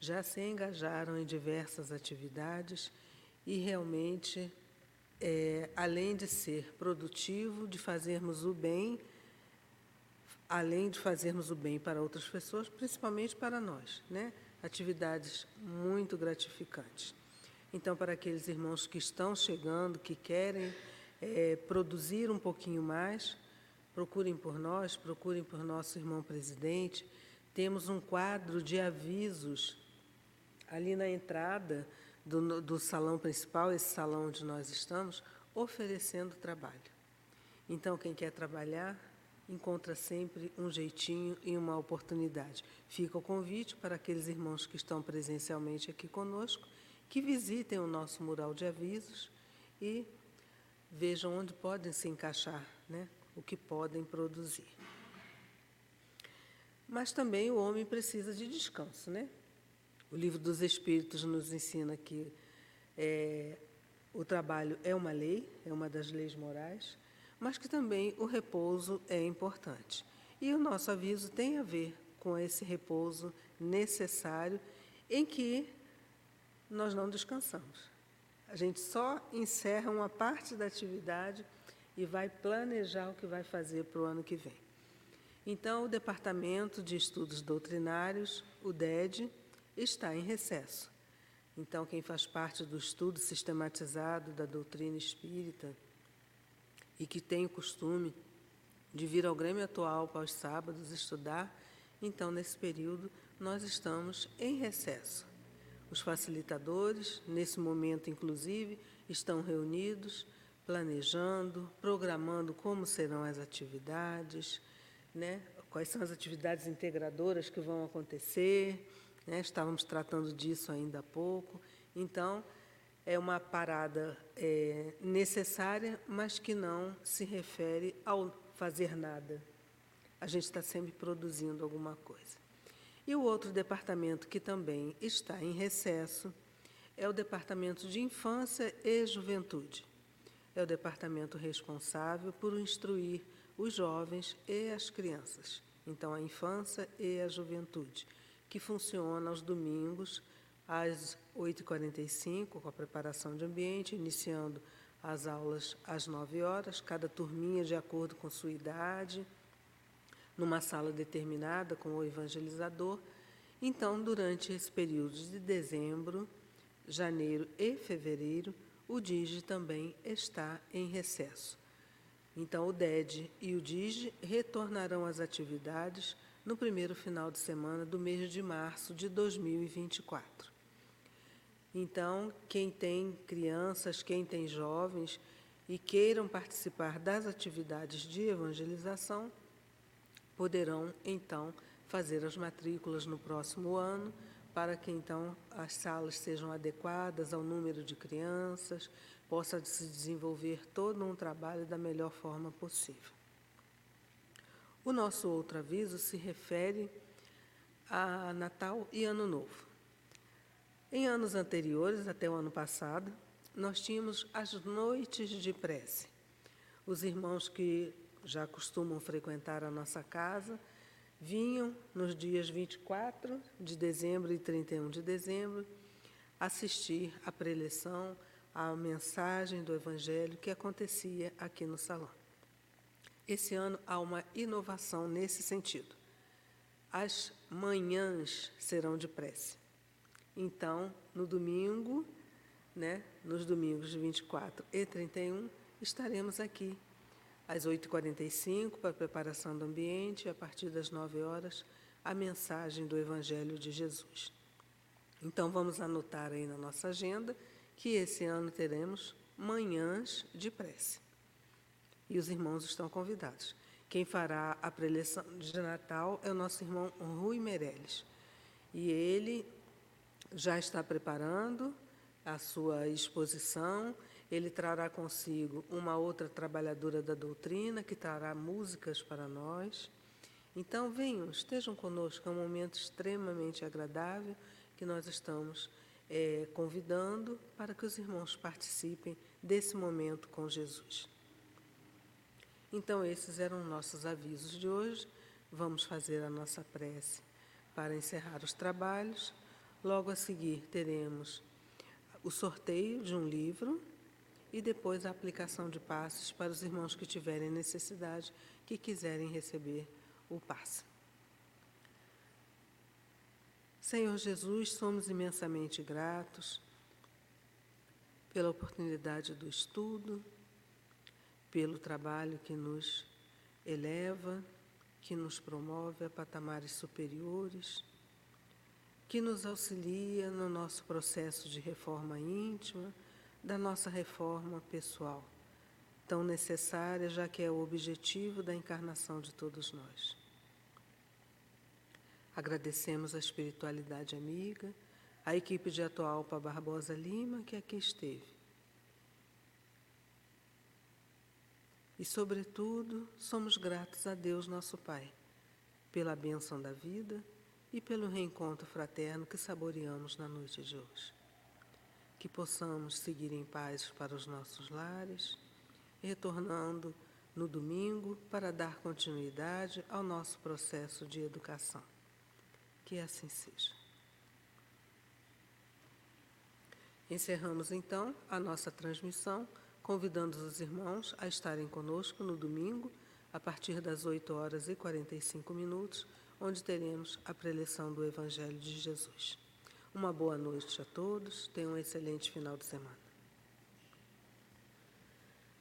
já 0.00 0.22
se 0.22 0.40
engajaram 0.40 1.18
em 1.18 1.24
diversas 1.24 1.90
atividades 1.90 2.90
e 3.46 3.58
realmente, 3.58 4.52
é, 5.20 5.70
além 5.76 6.16
de 6.16 6.26
ser 6.26 6.74
produtivo, 6.78 7.66
de 7.66 7.78
fazermos 7.78 8.44
o 8.44 8.54
bem, 8.54 9.00
além 10.48 10.90
de 10.90 10.98
fazermos 10.98 11.50
o 11.50 11.56
bem 11.56 11.78
para 11.78 12.00
outras 12.00 12.28
pessoas, 12.28 12.68
principalmente 12.68 13.34
para 13.34 13.60
nós, 13.60 14.02
né? 14.10 14.32
Atividades 14.62 15.46
muito 15.58 16.16
gratificantes. 16.16 17.14
Então, 17.72 17.96
para 17.96 18.12
aqueles 18.12 18.46
irmãos 18.48 18.86
que 18.86 18.98
estão 18.98 19.34
chegando, 19.34 19.98
que 19.98 20.14
querem 20.14 20.72
é, 21.20 21.56
produzir 21.56 22.30
um 22.30 22.38
pouquinho 22.38 22.82
mais, 22.82 23.36
procurem 23.94 24.36
por 24.36 24.58
nós, 24.58 24.96
procurem 24.96 25.42
por 25.42 25.62
nosso 25.62 25.98
irmão 25.98 26.22
presidente. 26.22 27.06
Temos 27.52 27.88
um 27.88 28.00
quadro 28.00 28.62
de 28.62 28.80
avisos 28.80 29.76
ali 30.68 30.96
na 30.96 31.08
entrada 31.08 31.86
do, 32.24 32.60
do 32.60 32.78
salão 32.78 33.18
principal, 33.18 33.72
esse 33.72 33.94
salão 33.94 34.28
onde 34.28 34.44
nós 34.44 34.70
estamos, 34.70 35.22
oferecendo 35.54 36.34
trabalho. 36.34 36.94
Então, 37.68 37.96
quem 37.96 38.14
quer 38.14 38.30
trabalhar, 38.30 38.98
encontra 39.48 39.94
sempre 39.94 40.52
um 40.56 40.70
jeitinho 40.70 41.36
e 41.42 41.56
uma 41.56 41.76
oportunidade. 41.76 42.64
Fica 42.88 43.18
o 43.18 43.22
convite 43.22 43.76
para 43.76 43.96
aqueles 43.96 44.28
irmãos 44.28 44.66
que 44.66 44.76
estão 44.76 45.02
presencialmente 45.02 45.90
aqui 45.90 46.08
conosco, 46.08 46.66
que 47.08 47.20
visitem 47.20 47.78
o 47.78 47.86
nosso 47.86 48.22
mural 48.22 48.54
de 48.54 48.64
avisos 48.64 49.30
e 49.80 50.06
vejam 50.90 51.38
onde 51.38 51.52
podem 51.52 51.92
se 51.92 52.08
encaixar, 52.08 52.64
né? 52.88 53.08
o 53.36 53.42
que 53.42 53.56
podem 53.56 54.04
produzir. 54.04 54.66
Mas 56.88 57.12
também 57.12 57.50
o 57.50 57.56
homem 57.56 57.84
precisa 57.84 58.32
de 58.32 58.46
descanso, 58.46 59.10
né? 59.10 59.28
O 60.10 60.16
livro 60.16 60.38
dos 60.38 60.62
Espíritos 60.62 61.24
nos 61.24 61.52
ensina 61.52 61.96
que 61.96 62.32
é, 62.96 63.58
o 64.12 64.24
trabalho 64.24 64.78
é 64.84 64.94
uma 64.94 65.12
lei, 65.12 65.48
é 65.64 65.72
uma 65.72 65.88
das 65.88 66.10
leis 66.10 66.34
morais, 66.34 66.96
mas 67.40 67.58
que 67.58 67.68
também 67.68 68.14
o 68.16 68.24
repouso 68.24 69.02
é 69.08 69.20
importante. 69.24 70.04
E 70.40 70.52
o 70.54 70.58
nosso 70.58 70.90
aviso 70.90 71.30
tem 71.30 71.58
a 71.58 71.62
ver 71.62 71.94
com 72.18 72.38
esse 72.38 72.64
repouso 72.64 73.34
necessário 73.60 74.60
em 75.10 75.26
que 75.26 75.68
nós 76.70 76.94
não 76.94 77.08
descansamos. 77.08 77.90
A 78.48 78.56
gente 78.56 78.80
só 78.80 79.20
encerra 79.32 79.90
uma 79.90 80.08
parte 80.08 80.54
da 80.54 80.66
atividade 80.66 81.44
e 81.96 82.04
vai 82.04 82.28
planejar 82.28 83.10
o 83.10 83.14
que 83.14 83.26
vai 83.26 83.42
fazer 83.42 83.84
para 83.84 84.00
o 84.00 84.04
ano 84.04 84.24
que 84.24 84.36
vem. 84.36 84.56
Então, 85.46 85.84
o 85.84 85.88
Departamento 85.88 86.82
de 86.82 86.96
Estudos 86.96 87.42
Doutrinários, 87.42 88.42
o 88.62 88.72
DED, 88.72 89.30
está 89.76 90.14
em 90.14 90.22
recesso. 90.22 90.92
Então, 91.56 91.86
quem 91.86 92.02
faz 92.02 92.26
parte 92.26 92.64
do 92.64 92.76
estudo 92.76 93.18
sistematizado 93.18 94.32
da 94.32 94.44
doutrina 94.44 94.96
espírita 94.96 95.74
e 96.98 97.06
que 97.06 97.20
tem 97.20 97.46
o 97.46 97.48
costume 97.48 98.14
de 98.92 99.06
vir 99.06 99.26
ao 99.26 99.34
Grêmio 99.34 99.64
Atual 99.64 100.08
para 100.08 100.24
os 100.24 100.32
sábados 100.32 100.90
estudar, 100.90 101.54
então, 102.02 102.30
nesse 102.30 102.56
período, 102.56 103.10
nós 103.38 103.62
estamos 103.62 104.28
em 104.38 104.56
recesso. 104.56 105.26
Os 105.90 106.00
facilitadores, 106.00 107.22
nesse 107.26 107.60
momento, 107.60 108.10
inclusive, 108.10 108.78
estão 109.08 109.42
reunidos, 109.42 110.26
planejando, 110.66 111.70
programando 111.80 112.52
como 112.52 112.86
serão 112.86 113.22
as 113.22 113.38
atividades, 113.38 114.60
né? 115.14 115.40
quais 115.70 115.88
são 115.88 116.02
as 116.02 116.10
atividades 116.10 116.66
integradoras 116.66 117.50
que 117.50 117.60
vão 117.60 117.84
acontecer. 117.84 118.88
Né? 119.26 119.40
Estávamos 119.40 119.84
tratando 119.84 120.32
disso 120.32 120.72
ainda 120.72 121.00
há 121.00 121.02
pouco. 121.02 121.60
Então, 121.94 122.44
é 123.06 123.18
uma 123.18 123.38
parada 123.38 124.16
é, 124.36 124.94
necessária, 125.00 126.00
mas 126.06 126.38
que 126.38 126.54
não 126.54 126.96
se 127.02 127.24
refere 127.24 127.94
ao 128.04 128.34
fazer 128.54 128.96
nada. 128.96 129.42
A 130.20 130.26
gente 130.26 130.44
está 130.44 130.62
sempre 130.62 130.92
produzindo 130.92 131.62
alguma 131.62 131.96
coisa. 131.96 132.38
E 133.06 133.14
o 133.14 133.22
outro 133.22 133.52
departamento 133.52 134.26
que 134.26 134.40
também 134.40 134.96
está 135.00 135.42
em 135.42 135.52
recesso 135.52 136.32
é 136.96 137.08
o 137.08 137.12
Departamento 137.12 137.86
de 137.86 138.00
Infância 138.00 138.74
e 138.82 139.06
Juventude. 139.06 139.84
É 140.56 140.62
o 140.62 140.66
departamento 140.66 141.36
responsável 141.36 142.32
por 142.32 142.58
instruir 142.58 143.22
os 143.56 143.74
jovens 143.74 144.36
e 144.48 144.70
as 144.70 144.88
crianças. 144.88 145.62
Então, 145.86 146.14
a 146.14 146.20
infância 146.20 146.88
e 146.98 147.20
a 147.20 147.28
juventude, 147.28 148.06
que 148.54 148.60
funciona 148.60 149.30
aos 149.30 149.42
domingos 149.42 150.22
às 150.68 151.18
8h45, 151.36 152.46
com 152.60 152.68
a 152.68 152.72
preparação 152.72 153.36
de 153.36 153.44
ambiente, 153.44 153.96
iniciando 153.96 154.62
as 155.02 155.26
aulas 155.26 155.76
às 155.82 156.06
9 156.06 156.40
horas, 156.42 156.80
cada 156.80 157.08
turminha 157.08 157.64
de 157.64 157.74
acordo 157.74 158.14
com 158.14 158.30
sua 158.30 158.52
idade, 158.52 159.26
numa 160.36 160.60
sala 160.60 160.92
determinada 160.92 161.74
com 161.74 161.96
o 161.96 162.04
evangelizador. 162.04 163.00
Então, 163.60 164.00
durante 164.00 164.52
esse 164.52 164.70
período 164.70 165.14
de 165.14 165.40
dezembro, 165.40 166.28
janeiro 166.86 167.48
e 167.58 167.74
fevereiro, 167.74 168.54
o 168.86 169.00
DIGE 169.00 169.42
também 169.42 169.96
está 170.04 170.60
em 170.72 170.86
recesso. 170.86 171.58
Então, 172.36 172.68
o 172.68 172.72
DED 172.72 173.28
e 173.40 173.56
o 173.56 173.60
DIGE 173.60 174.14
retornarão 174.22 175.04
às 175.04 175.18
atividades 175.18 176.16
no 176.44 176.56
primeiro 176.56 176.94
final 176.94 177.30
de 177.30 177.38
semana 177.38 177.86
do 177.86 177.98
mês 177.98 178.30
de 178.30 178.42
março 178.42 178.92
de 178.92 179.08
2024. 179.08 180.52
Então, 181.74 182.32
quem 182.48 182.70
tem 182.70 183.18
crianças, 183.26 184.02
quem 184.02 184.24
tem 184.24 184.46
jovens 184.46 185.18
e 185.66 185.78
queiram 185.78 186.28
participar 186.28 186.98
das 186.98 187.26
atividades 187.26 188.02
de 188.02 188.28
evangelização, 188.28 189.32
poderão 190.36 190.92
então 191.04 191.54
fazer 191.88 192.24
as 192.24 192.36
matrículas 192.36 193.06
no 193.06 193.18
próximo 193.18 193.76
ano, 193.76 194.12
para 194.52 194.76
que 194.76 194.90
então 194.90 195.34
as 195.50 195.72
salas 195.72 196.18
sejam 196.18 196.52
adequadas 196.52 197.32
ao 197.32 197.42
número 197.42 197.82
de 197.82 197.96
crianças, 197.96 198.90
possa 199.28 199.64
se 199.64 199.86
desenvolver 199.86 200.66
todo 200.68 201.02
um 201.04 201.16
trabalho 201.16 201.64
da 201.64 201.78
melhor 201.78 202.10
forma 202.10 202.52
possível. 202.52 203.13
O 204.84 204.92
nosso 204.92 205.30
outro 205.30 205.58
aviso 205.58 205.98
se 205.98 206.16
refere 206.18 206.90
a 207.88 208.34
Natal 208.34 208.86
e 208.92 209.04
Ano 209.04 209.26
Novo. 209.26 209.66
Em 210.92 211.08
anos 211.08 211.34
anteriores, 211.34 212.06
até 212.06 212.28
o 212.28 212.34
ano 212.34 212.50
passado, 212.50 213.10
nós 213.54 213.80
tínhamos 213.80 214.26
as 214.34 214.52
noites 214.52 215.30
de 215.30 215.54
prece. 215.54 216.06
Os 216.84 217.02
irmãos 217.02 217.48
que 217.48 217.94
já 218.24 218.46
costumam 218.46 219.00
frequentar 219.00 219.64
a 219.64 219.70
nossa 219.70 220.02
casa 220.02 220.60
vinham 221.18 221.74
nos 221.94 222.14
dias 222.14 222.50
24 222.50 223.40
de 223.58 223.76
dezembro 223.76 224.34
e 224.34 224.38
31 224.38 224.90
de 224.90 225.00
dezembro 225.00 225.66
assistir 226.38 227.18
à 227.24 227.32
preleção, 227.32 228.14
à 228.54 228.76
mensagem 228.76 229.64
do 229.64 229.74
Evangelho 229.74 230.36
que 230.36 230.50
acontecia 230.50 231.32
aqui 231.38 231.64
no 231.64 231.78
salão. 231.78 232.23
Esse 233.26 233.54
ano 233.54 233.78
há 233.86 233.98
uma 233.98 234.24
inovação 234.34 235.08
nesse 235.08 235.42
sentido. 235.42 235.94
As 236.92 237.32
manhãs 237.48 238.52
serão 238.58 238.96
de 238.96 239.08
prece. 239.08 239.56
Então, 240.36 240.92
no 241.14 241.26
domingo, 241.26 242.04
né, 242.74 243.02
nos 243.24 243.46
domingos 243.46 243.90
de 243.90 243.98
24 243.98 244.64
e 244.72 244.84
31, 244.84 245.48
estaremos 245.80 246.38
aqui 246.38 246.76
às 247.48 247.66
8h45 247.66 248.78
para 248.78 248.90
a 248.90 248.94
preparação 248.94 249.56
do 249.56 249.64
ambiente 249.64 250.26
e 250.26 250.28
a 250.28 250.34
partir 250.34 250.70
das 250.70 250.90
9 250.90 251.22
horas 251.22 251.64
a 252.04 252.14
mensagem 252.14 252.86
do 252.86 252.98
Evangelho 252.98 253.58
de 253.58 253.70
Jesus. 253.70 254.32
Então 255.22 255.50
vamos 255.50 255.80
anotar 255.80 256.32
aí 256.32 256.46
na 256.46 256.58
nossa 256.58 256.88
agenda 256.88 257.34
que 257.76 257.90
esse 257.90 258.24
ano 258.24 258.50
teremos 258.50 259.14
manhãs 259.36 260.26
de 260.34 260.50
prece. 260.50 261.03
E 262.08 262.18
os 262.18 262.28
irmãos 262.28 262.64
estão 262.64 262.88
convidados. 262.88 263.54
Quem 263.88 264.04
fará 264.04 264.56
a 264.60 264.70
preleção 264.70 265.24
de 265.38 265.56
Natal 265.60 266.20
é 266.22 266.30
o 266.30 266.34
nosso 266.34 266.64
irmão 266.64 266.92
Rui 266.98 267.38
Meirelles. 267.38 268.04
E 268.72 268.90
ele 268.90 269.46
já 270.34 270.58
está 270.58 270.82
preparando 270.82 271.74
a 272.24 272.38
sua 272.38 272.88
exposição. 272.88 273.94
Ele 274.30 274.50
trará 274.50 274.90
consigo 274.90 275.64
uma 275.68 275.96
outra 275.96 276.28
trabalhadora 276.28 277.00
da 277.02 277.14
doutrina 277.14 277.82
que 277.82 277.94
trará 277.94 278.34
músicas 278.34 279.00
para 279.02 279.28
nós. 279.28 279.90
Então, 280.56 280.90
venham, 280.90 281.30
estejam 281.30 281.74
conosco, 281.74 282.28
é 282.28 282.32
um 282.32 282.36
momento 282.36 282.74
extremamente 282.74 283.64
agradável 283.64 284.36
que 284.76 284.86
nós 284.86 285.06
estamos 285.06 285.70
é, 286.08 286.48
convidando 286.52 287.38
para 287.56 287.74
que 287.74 287.84
os 287.84 287.98
irmãos 287.98 288.36
participem 288.36 289.16
desse 289.42 289.76
momento 289.76 290.28
com 290.28 290.48
Jesus. 290.48 291.08
Então, 292.76 293.04
esses 293.04 293.38
eram 293.38 293.62
nossos 293.62 294.04
avisos 294.04 294.50
de 294.50 294.68
hoje. 294.68 295.06
Vamos 295.52 295.84
fazer 295.84 296.24
a 296.24 296.28
nossa 296.28 296.64
prece 296.64 297.22
para 297.72 297.94
encerrar 297.94 298.42
os 298.42 298.52
trabalhos. 298.52 299.32
Logo 299.84 300.10
a 300.10 300.16
seguir, 300.16 300.66
teremos 300.72 301.40
o 302.20 302.32
sorteio 302.32 303.00
de 303.00 303.14
um 303.14 303.28
livro 303.28 303.80
e 304.52 304.60
depois 304.60 305.06
a 305.06 305.10
aplicação 305.10 305.70
de 305.70 305.78
passes 305.78 306.32
para 306.32 306.50
os 306.50 306.64
irmãos 306.64 306.96
que 306.96 307.06
tiverem 307.06 307.48
necessidade, 307.48 308.34
que 308.66 308.76
quiserem 308.76 309.28
receber 309.28 309.88
o 310.28 310.40
passe. 310.40 310.82
Senhor 313.80 314.18
Jesus, 314.18 314.72
somos 314.72 315.08
imensamente 315.08 315.80
gratos 315.80 316.60
pela 318.32 318.50
oportunidade 318.50 319.32
do 319.32 319.48
estudo, 319.48 320.24
pelo 321.54 321.78
trabalho 321.78 322.38
que 322.44 322.54
nos 322.54 323.06
eleva, 323.64 324.44
que 325.00 325.16
nos 325.16 325.40
promove 325.40 326.04
a 326.04 326.10
patamares 326.10 326.72
superiores 326.72 327.82
que 329.14 329.20
nos 329.20 329.46
auxilia 329.46 330.28
no 330.28 330.48
nosso 330.48 330.82
processo 330.84 331.48
de 331.48 331.60
reforma 331.60 332.18
íntima, 332.18 332.92
da 333.44 333.56
nossa 333.56 333.88
reforma 333.88 334.60
pessoal, 334.62 335.24
tão 336.08 336.24
necessária, 336.24 337.08
já 337.08 337.28
que 337.28 337.40
é 337.40 337.48
o 337.48 337.62
objetivo 337.62 338.42
da 338.42 338.52
encarnação 338.52 339.20
de 339.20 339.32
todos 339.32 339.72
nós. 339.72 340.16
Agradecemos 342.34 343.14
a 343.14 343.18
espiritualidade 343.20 344.16
amiga, 344.16 344.74
a 345.24 345.36
equipe 345.36 345.70
de 345.70 345.84
Atualpa 345.84 346.40
Barbosa 346.40 346.94
Lima, 346.94 347.44
que 347.44 347.54
aqui 347.54 347.76
esteve. 347.76 348.33
E, 351.98 352.04
sobretudo, 352.04 353.08
somos 353.18 353.56
gratos 353.56 354.06
a 354.06 354.14
Deus, 354.14 354.46
nosso 354.46 354.76
Pai, 354.76 355.12
pela 355.92 356.16
bênção 356.16 356.60
da 356.60 356.72
vida 356.72 357.24
e 357.72 357.80
pelo 357.80 358.08
reencontro 358.08 358.66
fraterno 358.66 359.26
que 359.26 359.36
saboreamos 359.36 360.16
na 360.16 360.28
noite 360.28 360.62
de 360.62 360.76
hoje. 360.76 361.14
Que 362.18 362.28
possamos 362.28 362.98
seguir 362.98 363.32
em 363.32 363.44
paz 363.44 363.90
para 363.98 364.14
os 364.14 364.26
nossos 364.26 364.70
lares, 364.70 365.38
retornando 366.02 366.94
no 367.34 367.48
domingo 367.48 368.16
para 368.30 368.52
dar 368.52 368.76
continuidade 368.76 369.84
ao 369.88 370.02
nosso 370.02 370.38
processo 370.38 371.04
de 371.04 371.20
educação. 371.20 371.82
Que 372.84 372.98
assim 372.98 373.28
seja. 373.28 373.72
Encerramos 377.10 377.70
então 377.70 378.14
a 378.30 378.38
nossa 378.40 378.70
transmissão, 378.70 379.46
convidando 379.84 380.38
os 380.38 380.60
irmãos 380.60 381.14
a 381.18 381.28
estarem 381.28 381.68
conosco 381.68 382.24
no 382.24 382.38
domingo, 382.38 382.90
a 383.30 383.38
partir 383.38 383.82
das 383.82 384.06
8 384.06 384.32
horas 384.32 384.66
e 384.66 384.74
45 384.74 385.52
minutos 385.52 386.06
onde 386.40 386.64
teremos 386.64 387.18
a 387.22 387.34
preleção 387.34 387.92
do 387.92 388.02
Evangelho 388.02 388.58
de 388.58 388.78
Jesus. 388.80 389.38
Uma 389.94 390.10
boa 390.10 390.38
noite 390.38 390.80
a 390.80 390.86
todos, 390.86 391.48
tenham 391.48 391.72
um 391.72 391.76
excelente 391.76 392.30
final 392.30 392.56
de 392.56 392.64
semana. 392.64 393.03